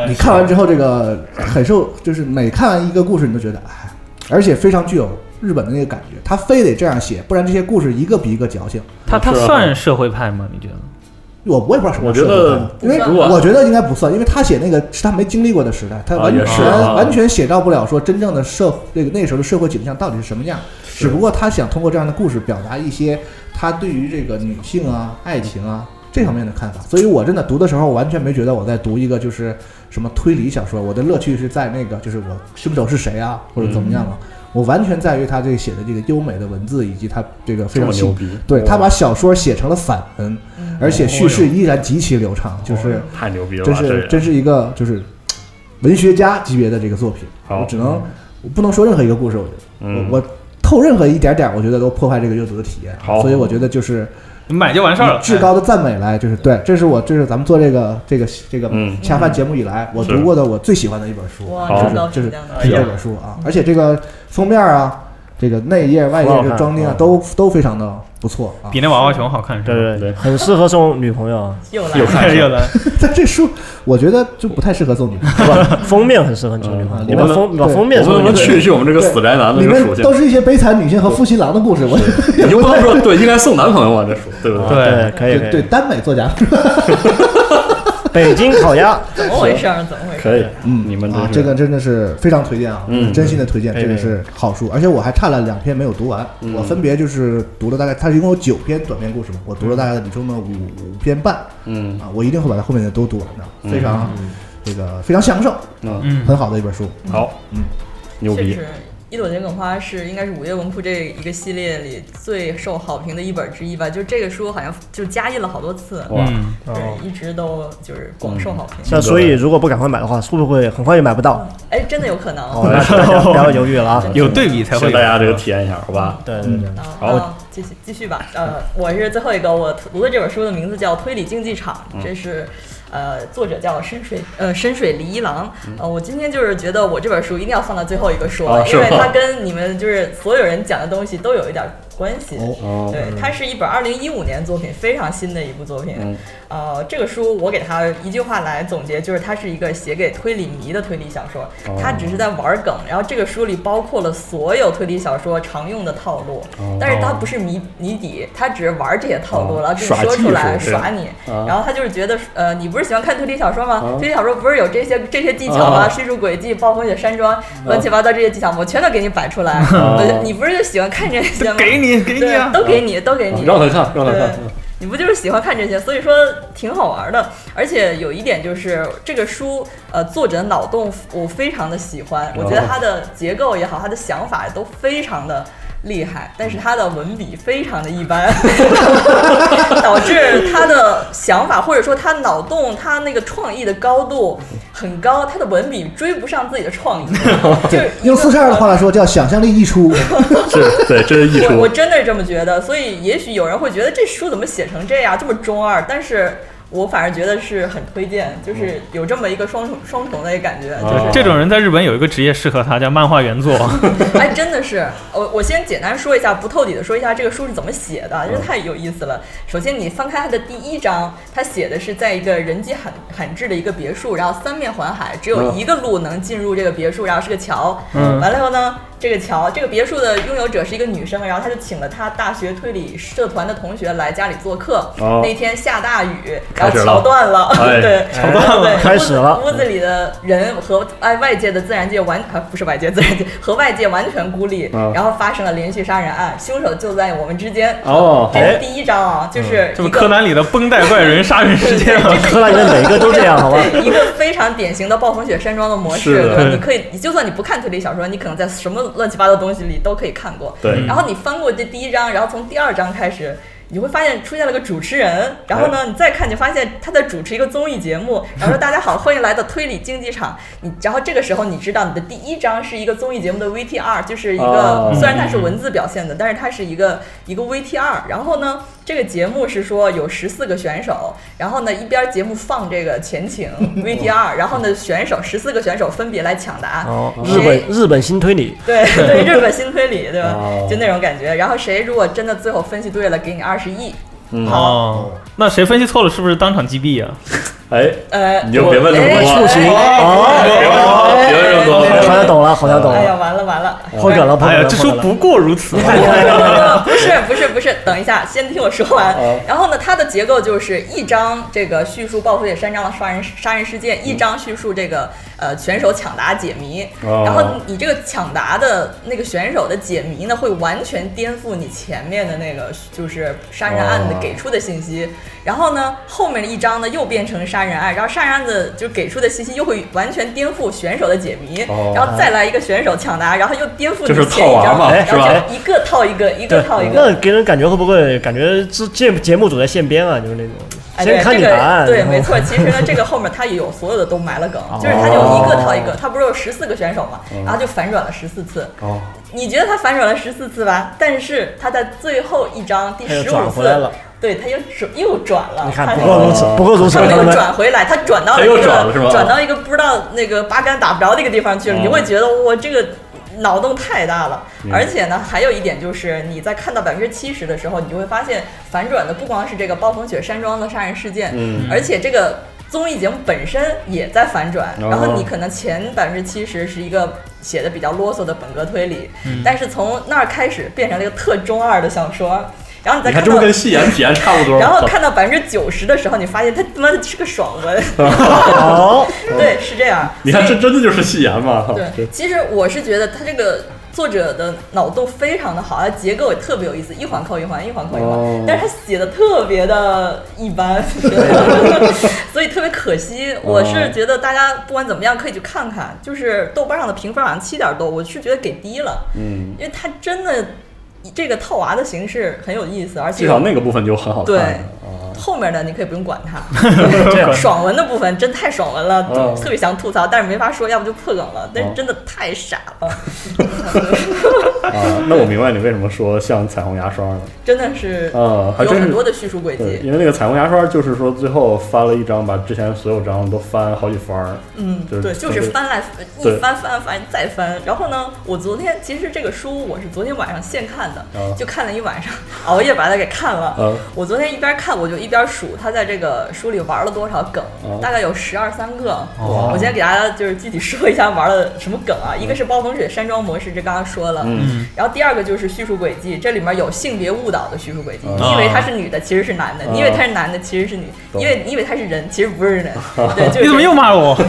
[0.09, 3.89] 你看完之后，这个很受，就是每看完一个故事，你都觉得哎，
[4.29, 5.09] 而且非常具有
[5.39, 6.17] 日本的那个感觉。
[6.21, 8.81] 他非得这样写，不然这些故事一个比一个矫情。
[9.07, 10.49] 他他算社会派吗？
[10.51, 10.75] 你觉得？
[11.45, 20.59] 我我也不知道什么我觉得因为我觉得应该不算，因为他写那个是他没经历过的时代，他啊完全、完全写照不了说真正的社那个那时候的社会景象到底是什么样。
[20.95, 23.19] 只不过他想通过这样的故事表达一些
[23.53, 26.79] 他对于这个女性啊、爱情啊这方面的看法。
[26.89, 29.55] 所以我真的读的时候，完全没觉得我在读一个就是
[29.89, 32.23] 什么推理小说，我的乐趣是在那个就是我
[32.55, 34.17] 凶手是谁啊，或者怎么样啊。
[34.55, 40.37] 我完全在于他这个写的这个优美的文字，以及他这个非常牛逼，对他把小说写成了散文，
[40.79, 45.03] 而且叙事依然极其流畅，就是太牛逼了，真这是真是一个就是
[45.81, 47.27] 文学家级别的这个作品。
[47.49, 48.01] 我只能
[48.41, 50.23] 我不能说任何一个故事，我觉得嗯我我
[50.61, 52.97] 透任何一点点，我觉得都破坏这个阅读的体验。
[52.99, 54.07] 好所以我觉得就是
[54.47, 55.19] 你买就完事儿了。
[55.21, 61.45] 至高的赞美来，就是对，这是我这是咱们做这个这个这个嗯恰饭节目以来我读过的我最喜欢的一本书，
[62.11, 63.99] 就是评价呢是这本书啊，而且这个
[64.35, 64.99] 封面啊，
[65.39, 68.67] 这个内页外页很好看这装订啊，嗯都都非常的不错啊。
[68.69, 69.73] 比那娃娃熊好看是吧？
[69.73, 72.61] 对对对很适合送女朋友啊， 又来了，有看有的。
[72.99, 73.47] 但这书
[73.85, 75.53] 我觉得就不太适合送女朋友。
[75.53, 75.79] 是吧？
[75.83, 79.95] 封面很适合送女朋友，嗯你把封把封面我们能不能送给女朋友去一去我们这个死宅男的里这个属性？
[79.95, 81.97] 面都是一些悲惨女性和负心郎的故事，我
[82.37, 84.75] 你就不能说 对，应该送男朋友啊，这书对不对？
[84.75, 85.51] 对对，可以可以。
[85.51, 86.29] 对对耽美作家，
[88.15, 89.83] 北京烤鸭，怎么回事儿？
[89.83, 90.31] 怎么回事儿？
[90.31, 90.79] 可以，嗯。
[90.79, 93.11] 啊，你们啊这个真的是非常推荐啊，嗯。
[93.11, 96.53] 真心的推荐，这个是好书，而且我还差了两篇没有读完，嗯。
[96.53, 101.99] 我分别就是读了大概，它一共有九篇短篇故事嘛，我读了大概其中的五五篇半嗯。
[101.99, 103.71] 啊，我一定会把它后面的都读完的，嗯。
[103.71, 104.09] 非常
[104.63, 106.89] 这个非常享受，嗯，嗯，很好的一本书。
[107.11, 107.63] 好，嗯，
[108.19, 108.57] 牛逼
[109.11, 118.77] 一朵桔梗花是应该是午夜文库这一个系列里最受好评的一本之一吧，就这个书好像就加印了好多次，哇，嗯，哦对，一直都就是广受好评。
[118.91, 121.47] 那所以如果不赶快买的话，会不会很快就买不到？
[121.69, 122.43] 哎，真的有可能。
[122.45, 124.03] 哦，那大家 不要犹豫了啊！
[124.15, 126.19] 有对比才会大家这个体验一下，好吧？
[126.25, 128.25] 对对对，啊，好那继续继续吧。
[128.33, 132.49] 呃，我是最后一个，我读的这本书的名字叫《推理竞技场》，这是。
[132.95, 141.65] 呃，作者叫深水呃深水梨一郎，呃，我今天就是觉得我这本书一定要放到最后一个说，因为它跟你们就是所有人讲的东西都有一点
[141.97, 142.37] 关系。
[142.37, 145.95] 哦，对，它是一本二零一五年作品，非常新的一部作品。
[145.99, 146.17] 嗯
[146.47, 151.41] 呃，这个书我给它一句话来总结，就是它是一个写给推理迷的推理小说。
[151.67, 161.07] 哦它只是在玩梗，然后这个书里包括了所有推理小说常用的套路，哦但是它不是谜谜底，它只是玩这些套路，哦然后给你耍技说出来耍你。
[161.31, 163.75] 啊然后他就是觉得，呃，你不是喜欢看推理小说吗？
[163.75, 165.87] 啊推理小说不是有这些这些技巧吗？
[165.87, 169.53] 啊叙述轨迹、暴风雪山庄、乱七八糟这些技巧，我全都给你摆出来。
[169.53, 171.55] 啊你不是就喜欢看这些吗？
[171.57, 174.35] 给你给你对啊，都给你，都给你，让他看，让他对看。
[174.77, 176.13] 你不就是喜欢看这些，所以说
[176.53, 177.29] 挺好玩的。
[177.53, 185.45] 而且有一点就是这个书，呃，作者脑洞我非常的喜欢，我觉得他的结构也好，他的想法都非常的。
[185.85, 188.33] 厉害，但是他的文笔非常的一般，
[189.81, 194.39] 导致他的想法或者说他脑洞他那个创意的高度
[194.73, 197.07] 很高，他的文笔追不上自己的创意，
[197.69, 199.93] 就是用四十二的话来说，叫想象力溢出。
[200.49, 201.73] 是，对，这是艺我我术。
[201.73, 206.35] 真的是这么觉得，所以也许有人会觉得这书怎么写成这样，这么中二，但是
[206.69, 213.53] 我反而觉得是很推荐，就是有这么一个双重双重的一个感觉，就是哦这种人在日本有一个职业适合他，叫漫画原作。
[214.19, 219.21] 哎，真的是，我我先简单说一下，不透底的说一下这个书是怎么写的，真是太有意思了。
[219.47, 227.81] 首先，你翻开它的第一章，它写的是在一个人迹罕罕至的一个别墅，然后三面环海，只有一个路能进入这个别墅，然后是个桥。
[227.93, 234.91] 嗯完了以后呢，这个桥，这个别墅的拥有者是一个女生，然后她就请了她大学推理社团的同学来家里做客。
[234.99, 247.75] 哦那天下大雨，然后开始了桥断了，哎 对，桥断了对开始了屋子屋子里的人和哎外界的自然界完啊不是外界自然界和外界完全孤立，嗯然后发生了连续杀人案，凶手就在我们之间。
[247.83, 252.15] 哦，这是第一章啊，就是这个柯南里的绷带怪人杀人事件吗？
[252.23, 253.59] 柯南里的每一个都这样，好吧？
[253.83, 256.23] 一个非常典型的暴风雪山庄的模式？
[256.51, 260.57] 你可以，你就算你不看推理小说，你可能在什么乱七八糟东西里都可以看过。
[260.61, 263.37] 对然后你翻过这第一章，然后从第二章开始。
[263.69, 270.37] 你会发现出现了个主持人，然后呢，你再看就发现他在主持一个综艺节目， 然后说大家好，欢迎来到推理竞技场。
[270.61, 278.01] 你然后这个时候你知道你的第一章是一个综艺节目的 VTR，就是一个、哦虽然它是文字表现的，但是它是一个一个 VTR。
[278.07, 283.49] 然后呢，这个节目是说有十四个选手，然后呢一边节目放这个前情
[283.83, 286.85] VTR，然后呢选手十四个选手分别来抢答。
[286.87, 290.35] 哦，日本日本新推理，对 对，日本新推理，对吧？
[290.37, 291.33] 哦就那种感觉。
[291.33, 293.95] 然后谁如果真的最后分析对了，给你二十亿。
[294.31, 297.11] 嗯好哦，那谁分析错了，是不是当场击毙啊？
[297.71, 302.07] 哎，呃，你就别问这么哎多触行哎哦，别问这么多。
[302.07, 303.79] 好像懂了，好像懂了哎呀，完了完了。
[303.97, 305.75] 破梗了，破梗了，哎呀，这破梗了书不过如此。
[306.85, 309.13] 不是不是不是，等一下，先听我说完。
[309.15, 309.39] 哦。
[309.47, 316.87] 然后呢，它的结构就是一章这个叙述暴风雪山庄的杀人杀人事件，一章叙述这个呃选手抢答解谜。
[317.01, 317.23] 哦。
[317.25, 325.09] 然后你这个抢答的那个选手的解谜呢，会完全颠覆你前面的那个就是杀人案的哦给出的信息。
[325.43, 331.93] 然后呢，后面的一章呢又变成杀人案，然后杀人案的就给出的信息又会完全颠覆选手的解谜，哦。
[331.95, 335.45] 然后再来一个选手抢答，然后又颠覆就是你前一章，套娃嘛然后是吧？
[335.47, 336.93] 就一个套一个，一个套一个。
[336.95, 340.19] 那给人感觉会不会感觉这节节目组在现编啊？
[340.19, 340.51] 就是那种
[340.97, 342.39] 哎，先对，这个看你答案，对，然后没错。
[342.39, 348.65] 其实呢， 这个后面他也有所有的都埋了梗，哦就是他就一个套一个，他不是有十四个选手嘛，然后就反转了十四次。
[348.79, 348.99] 哦，
[349.33, 350.93] 你觉得他反转了十四次吧？
[350.97, 355.65] 但是他在最后一章第十五转回来了次，对，他又转又转了。
[355.65, 362.85] 你看不过如此，不过如此，它没有转回来，他转到了一个转了转到一个不知道那个八竿打不着的一个地方去了，哦你会觉得我这个
[363.37, 364.47] 脑洞太大了。
[364.63, 372.39] 嗯而且呢，还有一点就是你在看到百分之七十的时候，你就会发现反转的不光是这个暴风雪山庄的杀人事件，嗯而且这个。
[372.67, 382.43] 综艺节目本身也在反转，哦然后你可能前百分之七十是一个写的比较啰嗦的本格推理，嗯但是从那儿开始变成了一个特中二的小说，
[382.85, 384.59] 然后你再看，到这不跟戏言体验差不多？
[384.61, 390.07] 然后看到百分之九十的时候，你发现它他妈的是个爽文，好 对，是这样。
[390.21, 391.65] 你看，这真的就是戏言嘛？
[391.67, 400.83] 这对，其实我是觉得它这个作者的脑洞非常的好，它结构也特别有意思，一环扣一环，一环扣一环，哦但是他写的特别的一般，
[402.31, 403.35] 所以特别可惜。
[403.41, 410.45] 我是觉得大家不管怎么样可以去看看，就是豆瓣上的评分好像七点多，我是觉得给低了，嗯，因为他真的
[411.13, 414.59] 这个套娃的形式很有意思，而且至少那个部分就很好看。
[415.17, 416.41] 后面的你可以不用管它，
[417.33, 421.49] 爽文的部分真太爽文了，嗯特别想吐槽，但是没法说，要不就破梗了。
[421.53, 422.87] 但是嗯真的太傻了，
[424.63, 427.19] 啊，那我明白你为什么说像彩虹牙刷了。
[427.43, 429.85] 真的是啊，还有很多的叙述轨对，迹。
[429.85, 435.83] 因为那个彩虹牙刷就是说最后翻了一张，把之前所有章都翻好几番儿，嗯，就是对，就是翻来
[436.19, 437.59] 一翻翻翻再翻。
[437.65, 442.11] 然后呢，我昨天其实这个书我是昨天晚上现看的，啊就看了一晚上，
[442.45, 443.47] 熬夜把它给看了。
[443.47, 448.91] 啊我昨天一边看我就一边数他在这个书里玩了多少梗，啊大概有十二三个。
[449.19, 454.23] 哦我先给大家就是具体说一下玩了什么梗啊，一个是暴风雪山庄模式，这刚刚说了。
[454.25, 458.07] 嗯然后第二个就是叙述轨迹，这里面有性别误导的叙述轨迹。
[458.07, 462.73] 啊你以为他是女的，其实是男的；啊你以为他是男的，其实是女；因为你以为他是人，其实不是人。
[463.15, 464.15] 对，就是你怎么又骂我？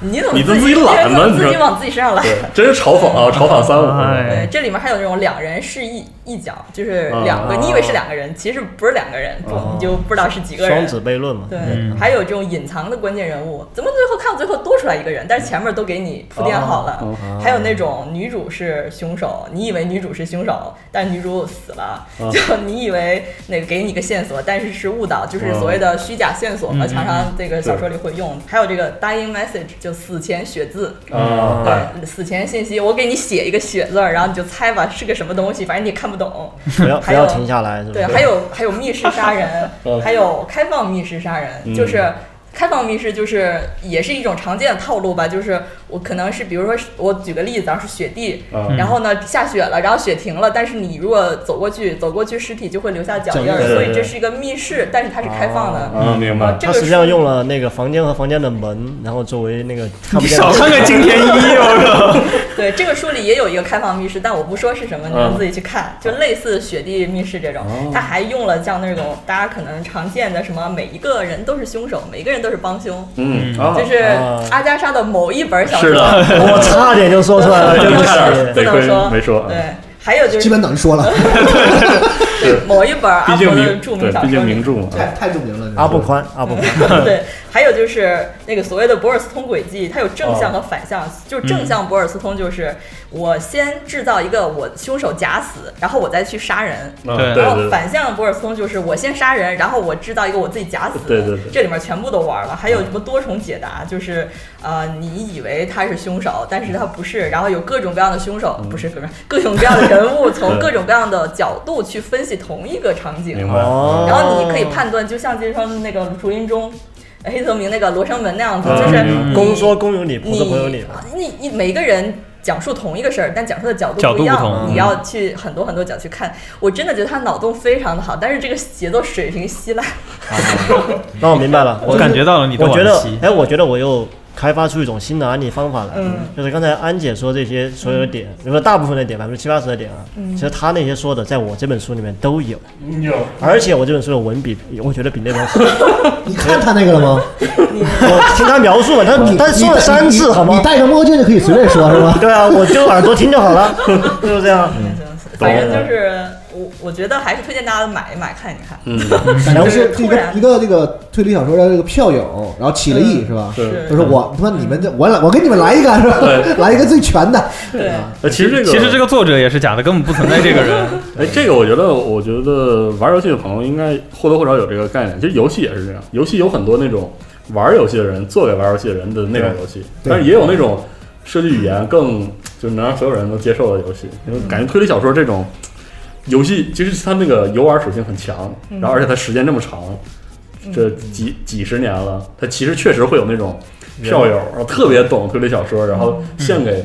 [0.00, 2.22] 你怎么你自己 自己懒呢你自己往自己身上来？
[2.54, 3.86] 真是嘲讽啊，嘲讽三五。
[4.00, 10.86] 哎对，这里面还有那种两人是一一角，就是啊两个，你以为是两个人，其实不是两个人，不啊你就不知道是几个双人。
[10.86, 11.46] 子悖论嘛。
[11.48, 11.96] 对，嗯。
[11.98, 16.98] 还有这种隐藏的关键人物，怎么最后看到最后多出来一个人，但是前面都给你铺垫好了。
[17.02, 22.06] 哦还有那种女主是凶手，你以为女主是凶手，但女主死了，啊。
[22.30, 26.88] 就你以为那个给你个线索，但是是误导，就是所谓的虚假线索嘛，嗯。
[26.88, 28.38] 常常这个小说里会用。
[28.46, 36.50] 还有这个 dying message，就死前血字，对，死前信息，我给你写一个血字，然后你就猜吧是个什么东西，反正你也看不懂。
[36.76, 37.92] 不要不要停下来，是吧？
[37.94, 42.12] 对，还有还有密室杀人 嗯，还有开放密室杀人，嗯就是。
[42.58, 55.78] 开放密室就是也是一种常见的套路吧，就是我可能是比如说我举个例子啊，是雪地，啊然后呢下雪了，然后雪停了，但是你如果走过去，走过去尸体就会留下脚印所以这是一个密室，但是它是开放的。
[55.78, 56.56] 啊，明白。
[56.58, 60.42] 这个实际上用了那个房间和房间的门，然后作为那个看不你见的。
[60.42, 62.20] 少看个金田一，我靠！
[62.56, 65.96] 对，这个书里也有一个开放密室，但我不说是什么，你们自己去看。
[66.00, 74.42] 就类似雪地密室这种哦，它还用了像那种大家可能常见的什么，每一个人都是凶手，每一个人都是帮凶，嗯啊，就是啊。
[74.50, 78.52] 阿加莎的某一本小是说，的，我差点就说出来了， 对不差点起。
[78.54, 79.44] 不能得亏说没说。
[79.48, 79.56] 对，
[80.02, 81.12] 还有就是基是本等于说了，
[82.66, 84.88] 某一本阿毕竟婆的名，著名小毕竟名著嘛。
[84.96, 85.72] 太太著名了。
[85.76, 91.08] 阿不宽，阿不宽，对，还有就是那个所谓的博尔斯通轨迹，它有正向和反向。
[91.26, 92.74] 就是正向博尔斯通，就是
[93.10, 96.76] 我先制造一个我凶手假死，然后我再去杀人。
[97.06, 100.98] 啊对对对，然后反向博尔斯通就是我先杀人，然后我制造一个我自己假死。
[101.06, 102.56] 对对对这里面全部都玩了。
[102.56, 104.28] 还有什么多重解答，就是
[104.62, 107.28] 呃，你以为他是凶手，但是他不是。
[107.28, 113.36] 然后有各种各样的凶手，不是各种各种各样的人物， 从各种各样的角度去分析同一个场景。
[113.36, 113.60] 明白。
[113.60, 116.72] 哦，然后你可以判断，就像这双那个竹林中。
[117.28, 120.84] 呃黑泽明那个罗生门那样子，嗯就是公说公有理，婆你说婆有理。
[121.14, 126.34] 你你每个人讲述同一个事儿，但讲述的角度不一样，不同你要去很多很多角去看。
[126.60, 129.84] 我真的觉得他脑洞非常的好，但是这个节奏水平稀烂。
[131.20, 133.04] 那我明白了，我感觉到了你的我觉得。
[133.20, 134.06] 哎，我觉得我又
[134.38, 142.56] 开发出一种新的安利方法来，嗯就是刚才安姐说这些所有的点，比如说大部分的点，百分之七八十的点啊，嗯其实她那些说的，在我这本书里面都有，
[143.00, 145.58] 有而且我这本书的文笔，我觉得比那本好。
[146.24, 147.20] 你看他那个了吗？
[147.40, 150.58] 我听他描述了，他他说了三次，好吗？
[150.58, 152.16] 你戴个墨镜就可以随便说，是吧？
[152.20, 153.74] 对啊，我就耳朵听就好了，
[154.22, 154.70] 就是这样。
[155.38, 156.17] 反正就是
[156.80, 158.78] 我我觉得还是推荐大家买一买看一看。
[158.84, 158.98] 嗯，
[159.40, 163.52] 反正是一个一个这个推理小说的这个票友，然后起了意是吧？
[163.56, 166.18] 是就是我他妈你们这我来我给你们来一个是吧？
[166.58, 167.44] 来一个最全的。
[167.72, 167.90] 对，
[168.22, 170.86] 呃其实这个其实这个作者也是假的，根本不存在这个人。
[171.18, 175.20] 哎，这个我觉得，我觉得玩游戏的朋友应该或多或少有这个概念。
[175.20, 177.12] 其实游戏也是这样，游戏有很多那种
[177.52, 180.84] 玩游戏的人做给玩游戏的人的那种游戏，对但是也有那种
[181.24, 182.26] 设计语言更
[182.60, 184.08] 就是能让所有人都接受的游戏。
[184.26, 185.44] 因为感觉推理小说这种
[186.28, 189.82] 游戏，其实它那个游玩属性很强，然后而且它时间这么长，
[190.72, 193.58] 这几几十年了，它其实确实会有那种
[194.02, 196.84] 票友，然后特别懂推理小说，然后献给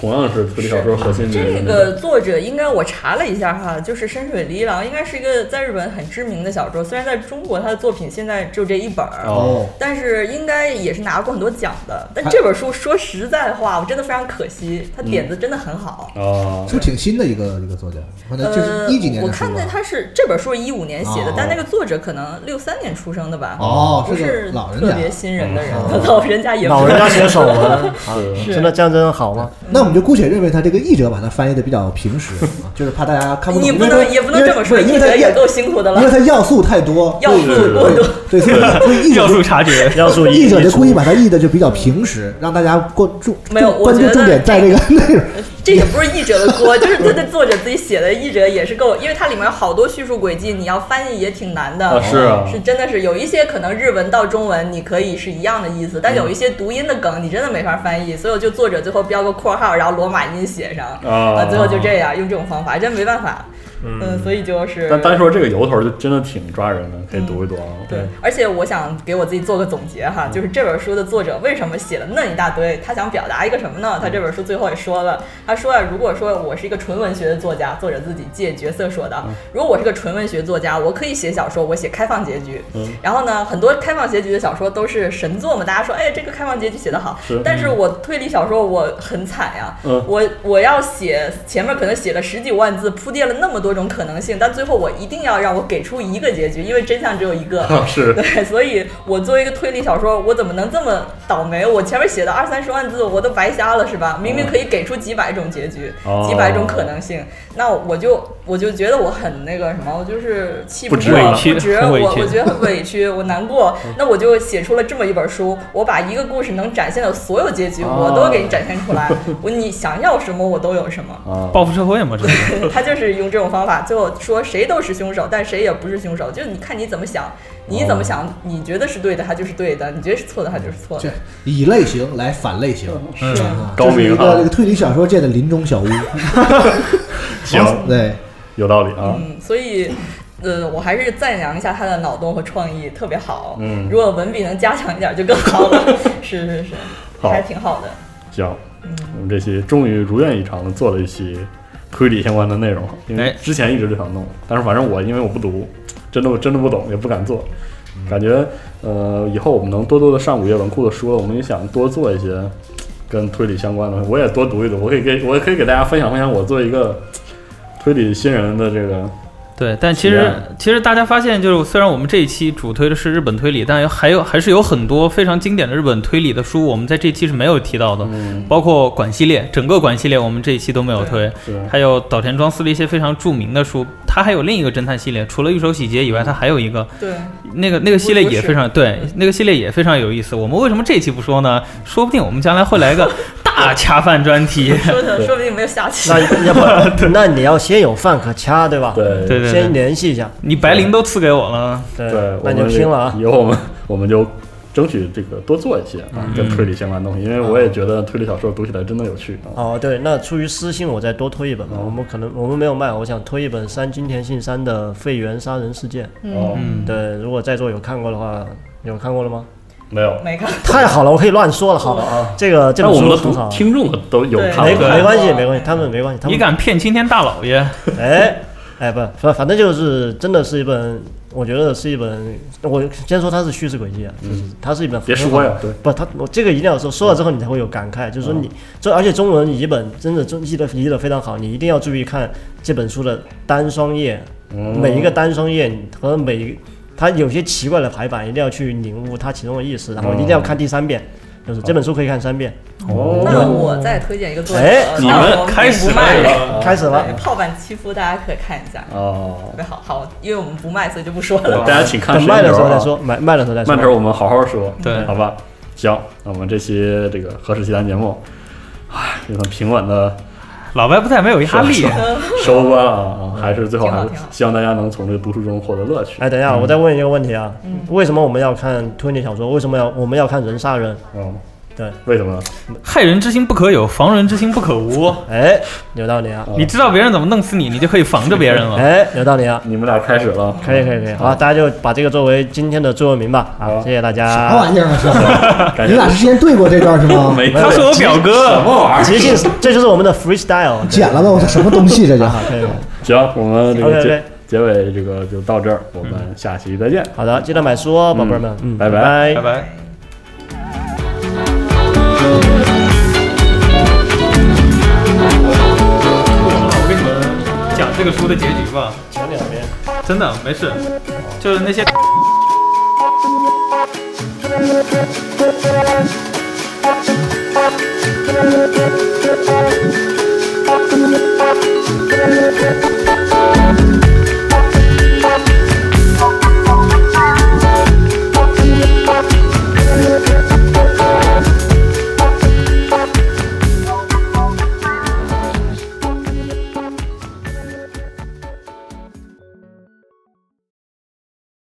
[0.00, 9.26] 同样是推理小说核心的这个作者应该我查了一下哈，就是深水梨郎，应该是一个在日本很知名的小说，虽然在中国他的作品现在只有这一本儿。
[9.26, 16.10] 哦，但是应该也是拿过很多奖的，但这本书说实在话，我真的非常可惜，他点子真的很好。
[16.16, 17.98] 哦，是不挺新的一个一个作家？
[18.28, 19.28] 可能就是呃，一几年我。
[19.28, 23.56] 看见他是这本书是一五年写的，哦但那个作者可能六三年出生的吧？
[23.60, 27.44] 哦是不是老人家特别新人的人，嗯老人家也不老人家写手
[28.06, 29.50] 是是真的这样真的好吗？
[29.70, 33.68] 那我们就姑且认为他这个译者把它翻译的比较平实，啊 就是怕大家看不懂。
[33.68, 36.00] 你不因为它能也不能这么说，因为它译者也够辛苦的了。
[36.00, 45.24] 因为他要素太多，要素所以过多对，所以所以 译者要素察觉，要 素译者就故意把它它译的就比较平实，让大家关注没有关注重点在这个内容。
[45.70, 51.86] 这也不是译者的锅，就是这这作者自己写的，译者也是够，因为它里面有好多叙述轨迹，你要翻译也挺难的。
[51.86, 63.46] 啊是啊是真的是有一些可能日文到中文你可以是一样的意思，但有一些读音的梗你真的没法翻译，所以就作者最后标个括号，然后罗马音写上，啊最后就这样用这种方法，真没办法。
[63.84, 67.62] 嗯，所以就是但单说这个由头就真的挺抓人的，可以读一读啊。
[67.88, 72.80] 对，而且我想给我自己做个总结哈，就是这本书的作者为什么写了那一大堆？
[72.84, 73.98] 他想表达一个什么呢？
[74.00, 79.22] 他这本书最后也说了，他说啊，如果说我是一个纯文学的作家，作者自己借角色说的，
[79.52, 82.62] 如果我是个纯文学作家，我可以写小说，我写开放结局。
[83.02, 87.40] 然后呢，很多开放结局的小说都是神作嘛，大家说，哎，这个开放结局写得好是。
[87.44, 97.66] 但是我推理小说我很惨呀，嗯我我要写前面可能写了十几万字，铺垫了那么多种可能性，但最后我一定要让我给出一个结局，因为真相只有一个。
[97.86, 101.66] 是 对，所以我作为一个推理小说，我怎么能这么倒霉？
[101.66, 104.18] 我前面写的二三十万字，我都白瞎了，是吧？
[104.22, 107.24] 明明可以给出几百种结局，哦几百种可能性，
[107.56, 113.76] 那我就我就觉得我很那个什么，我就是气不值过，不值，很委屈我我觉得很委屈，我难过。
[113.98, 119.10] 那我就写出了这么一本书，我把一个故事能展现的所有结局，我都给你展现出来。
[119.42, 121.12] 我你想要什么，我都有什么。
[121.30, 122.68] 啊，报复社会嘛，这是。
[122.70, 127.32] 他就是用这种方法，最后说谁都是凶手，但谁也不是凶手，就是你看你怎么想，
[127.66, 131.10] 你怎么想，你觉得是对的，他就是对的；你觉得是错的，他就是错的这。
[131.50, 132.90] 以类型来反类型，
[133.20, 135.86] 嗯是啊高这是一明啊个这个推理小说界的林中小屋。
[137.44, 138.12] 行，对，
[138.56, 139.16] 有道理啊。
[139.18, 139.90] 嗯，所以。
[140.42, 143.58] 呃，我还是赞扬一下他的脑洞和创意，特别好。
[143.60, 145.94] 嗯如果文笔能加强一点就更好了。
[146.22, 146.74] 是 是是，
[147.20, 147.90] 好还挺好的。
[148.30, 148.50] 行，
[148.82, 151.38] 嗯我们这期终于如愿以偿的做了一期
[151.92, 155.68] 推理相关的内容，因为哎之前一直就想弄，但是反正我因为我不读，
[156.10, 157.44] 真的真的不懂，也不敢做。
[158.08, 158.42] 感觉
[158.80, 162.42] 呃，以后我们能多多的上午夜文库的书了，我们也想多做一些
[163.10, 166.98] 跟推理相关的，我也多读一读，我可以给我也可以给大家分享分享我做一个
[167.82, 169.10] 推理新人的这个
[169.56, 181.30] 对，但其实其实大家发现，就是虽然我们这一期主推的是日本推理，但有还有还是有很多非常经典的日本推理的书，我们在这期是没有提到的，嗯，包括管系列，整个管系列我们这一期都没有推。
[181.68, 187.12] 还有岛田庄司的一些非常著名的书，它还有另一个侦探系列，除了御手洗劫以外，它还有一个对，
[187.52, 190.34] 那个那个系列也非常对，那个系列也非常有意思。
[190.34, 191.62] 我们为什么这期不说呢？
[191.84, 193.12] 说不定我们将来会来个
[193.60, 194.74] 大恰饭专题。
[194.84, 196.10] 说的说不定没有下期。
[196.10, 198.92] 那 要不那你要先有饭可掐，对吧？
[198.94, 203.14] 对对对先联系一下，你白灵都赐给我了，对对，那你就拼了啊！
[203.18, 204.26] 以后我们 我们就
[204.72, 209.48] 争取这个多做一些啊，嗯跟推理相关的东西，因为我也觉得推理小说读起来真的有趣啊。
[209.54, 211.76] 哦，对，那出于私心，我再多推一本吧。
[211.78, 216.04] 哦我们可能我们没有卖，我想推一本三金田信三的《废园杀人事件》。
[216.34, 218.46] 哦，嗯，对，如果在座有看过的话，
[218.84, 219.44] 有看过了吗？
[219.90, 220.16] 没有。
[220.24, 221.78] 没看，太好了，我可以乱说了。
[221.78, 224.74] 好，这个这但我们的本书很好，读听众都有看。
[224.76, 227.58] 过，没关系，没关系，他们没关系，他们你敢骗青天大老爷？
[227.98, 228.42] 哎
[228.78, 231.02] 哎不反反正就是真的是一本，
[231.34, 242.30] 我觉得是一本，我先说它是叙事轨迹啊，就是它是一本别说呀，对，不，他我这个一定要说，说了之后你才会有感慨，就是说你这而且中文译本真的真译的译的非常好，你一定要注意看
[242.62, 244.22] 这本书的单双页，
[244.54, 244.80] 嗯。
[244.80, 245.70] 每一个单双页
[246.00, 246.58] 和每一
[247.00, 251.02] 它有些奇怪的排版，一定要去领悟它其中的意思，然后一定要看第三遍，
[251.48, 252.52] 就是这本书可以看三遍。
[252.86, 259.82] 哦那我再推荐一个作品，哎你们开始卖了开始了对，炮板欺负大家可以看一下，哦特，别好。
[259.82, 261.64] 好，因为我们不卖，所以就不说，了。
[261.66, 262.78] 大家请看等卖的时候再。
[262.78, 263.74] 说，卖卖的时候再说。
[263.74, 265.34] 慢头我们好好说，对好吧？
[265.74, 266.74] 行，那我们这期
[267.10, 268.22] 这个何氏奇谈节目，
[268.92, 270.14] 唉，也很平稳的
[270.74, 271.86] 老白不在，没有压力。
[272.44, 276.20] 收官了啊，还是最后还是希望大家能从这个读书中获得乐趣。
[276.20, 279.50] 哎，等一下，我再问一个问题啊，嗯为什么我们要看推理小说？
[279.50, 280.96] 为什么要我们要看人杀人？
[281.14, 281.34] 嗯，
[281.80, 282.38] 对，为什么？
[282.82, 285.08] 害人之心不可有，防人之心不可无。
[285.30, 285.58] 哎，
[285.94, 288.76] 有道理啊，哦你知道别人怎么弄死你，你就可以防着别人了。
[288.76, 289.58] 哎，有道理啊。
[289.64, 293.52] 你们俩开始了，可以可以可以，好，大家就把这个作为今天的座右铭吧。
[293.58, 294.56] 好，谢谢大家啥家。
[294.56, 295.72] 玩意儿啊？
[295.74, 297.32] 是 你俩之前对过这段是吗？
[297.34, 300.86] 没他是我表哥什，么玩意儿即兴，这就是我们的 freestyle。
[300.90, 301.30] 剪了吧？
[301.30, 302.24] 我操，什么东西这就？
[302.26, 302.60] 啊，可以。
[302.60, 302.70] 可以？
[303.04, 307.02] 行，我们这个结结尾这个就到这儿，我们下期再见。
[307.16, 308.54] 好的，记得买书哦，宝贝儿们。
[308.62, 309.79] 嗯，拜拜拜拜
[318.02, 319.62] 这个书的结局吧，前两边，
[320.06, 320.72] 真的没事，
[321.38, 321.84] 就是那些。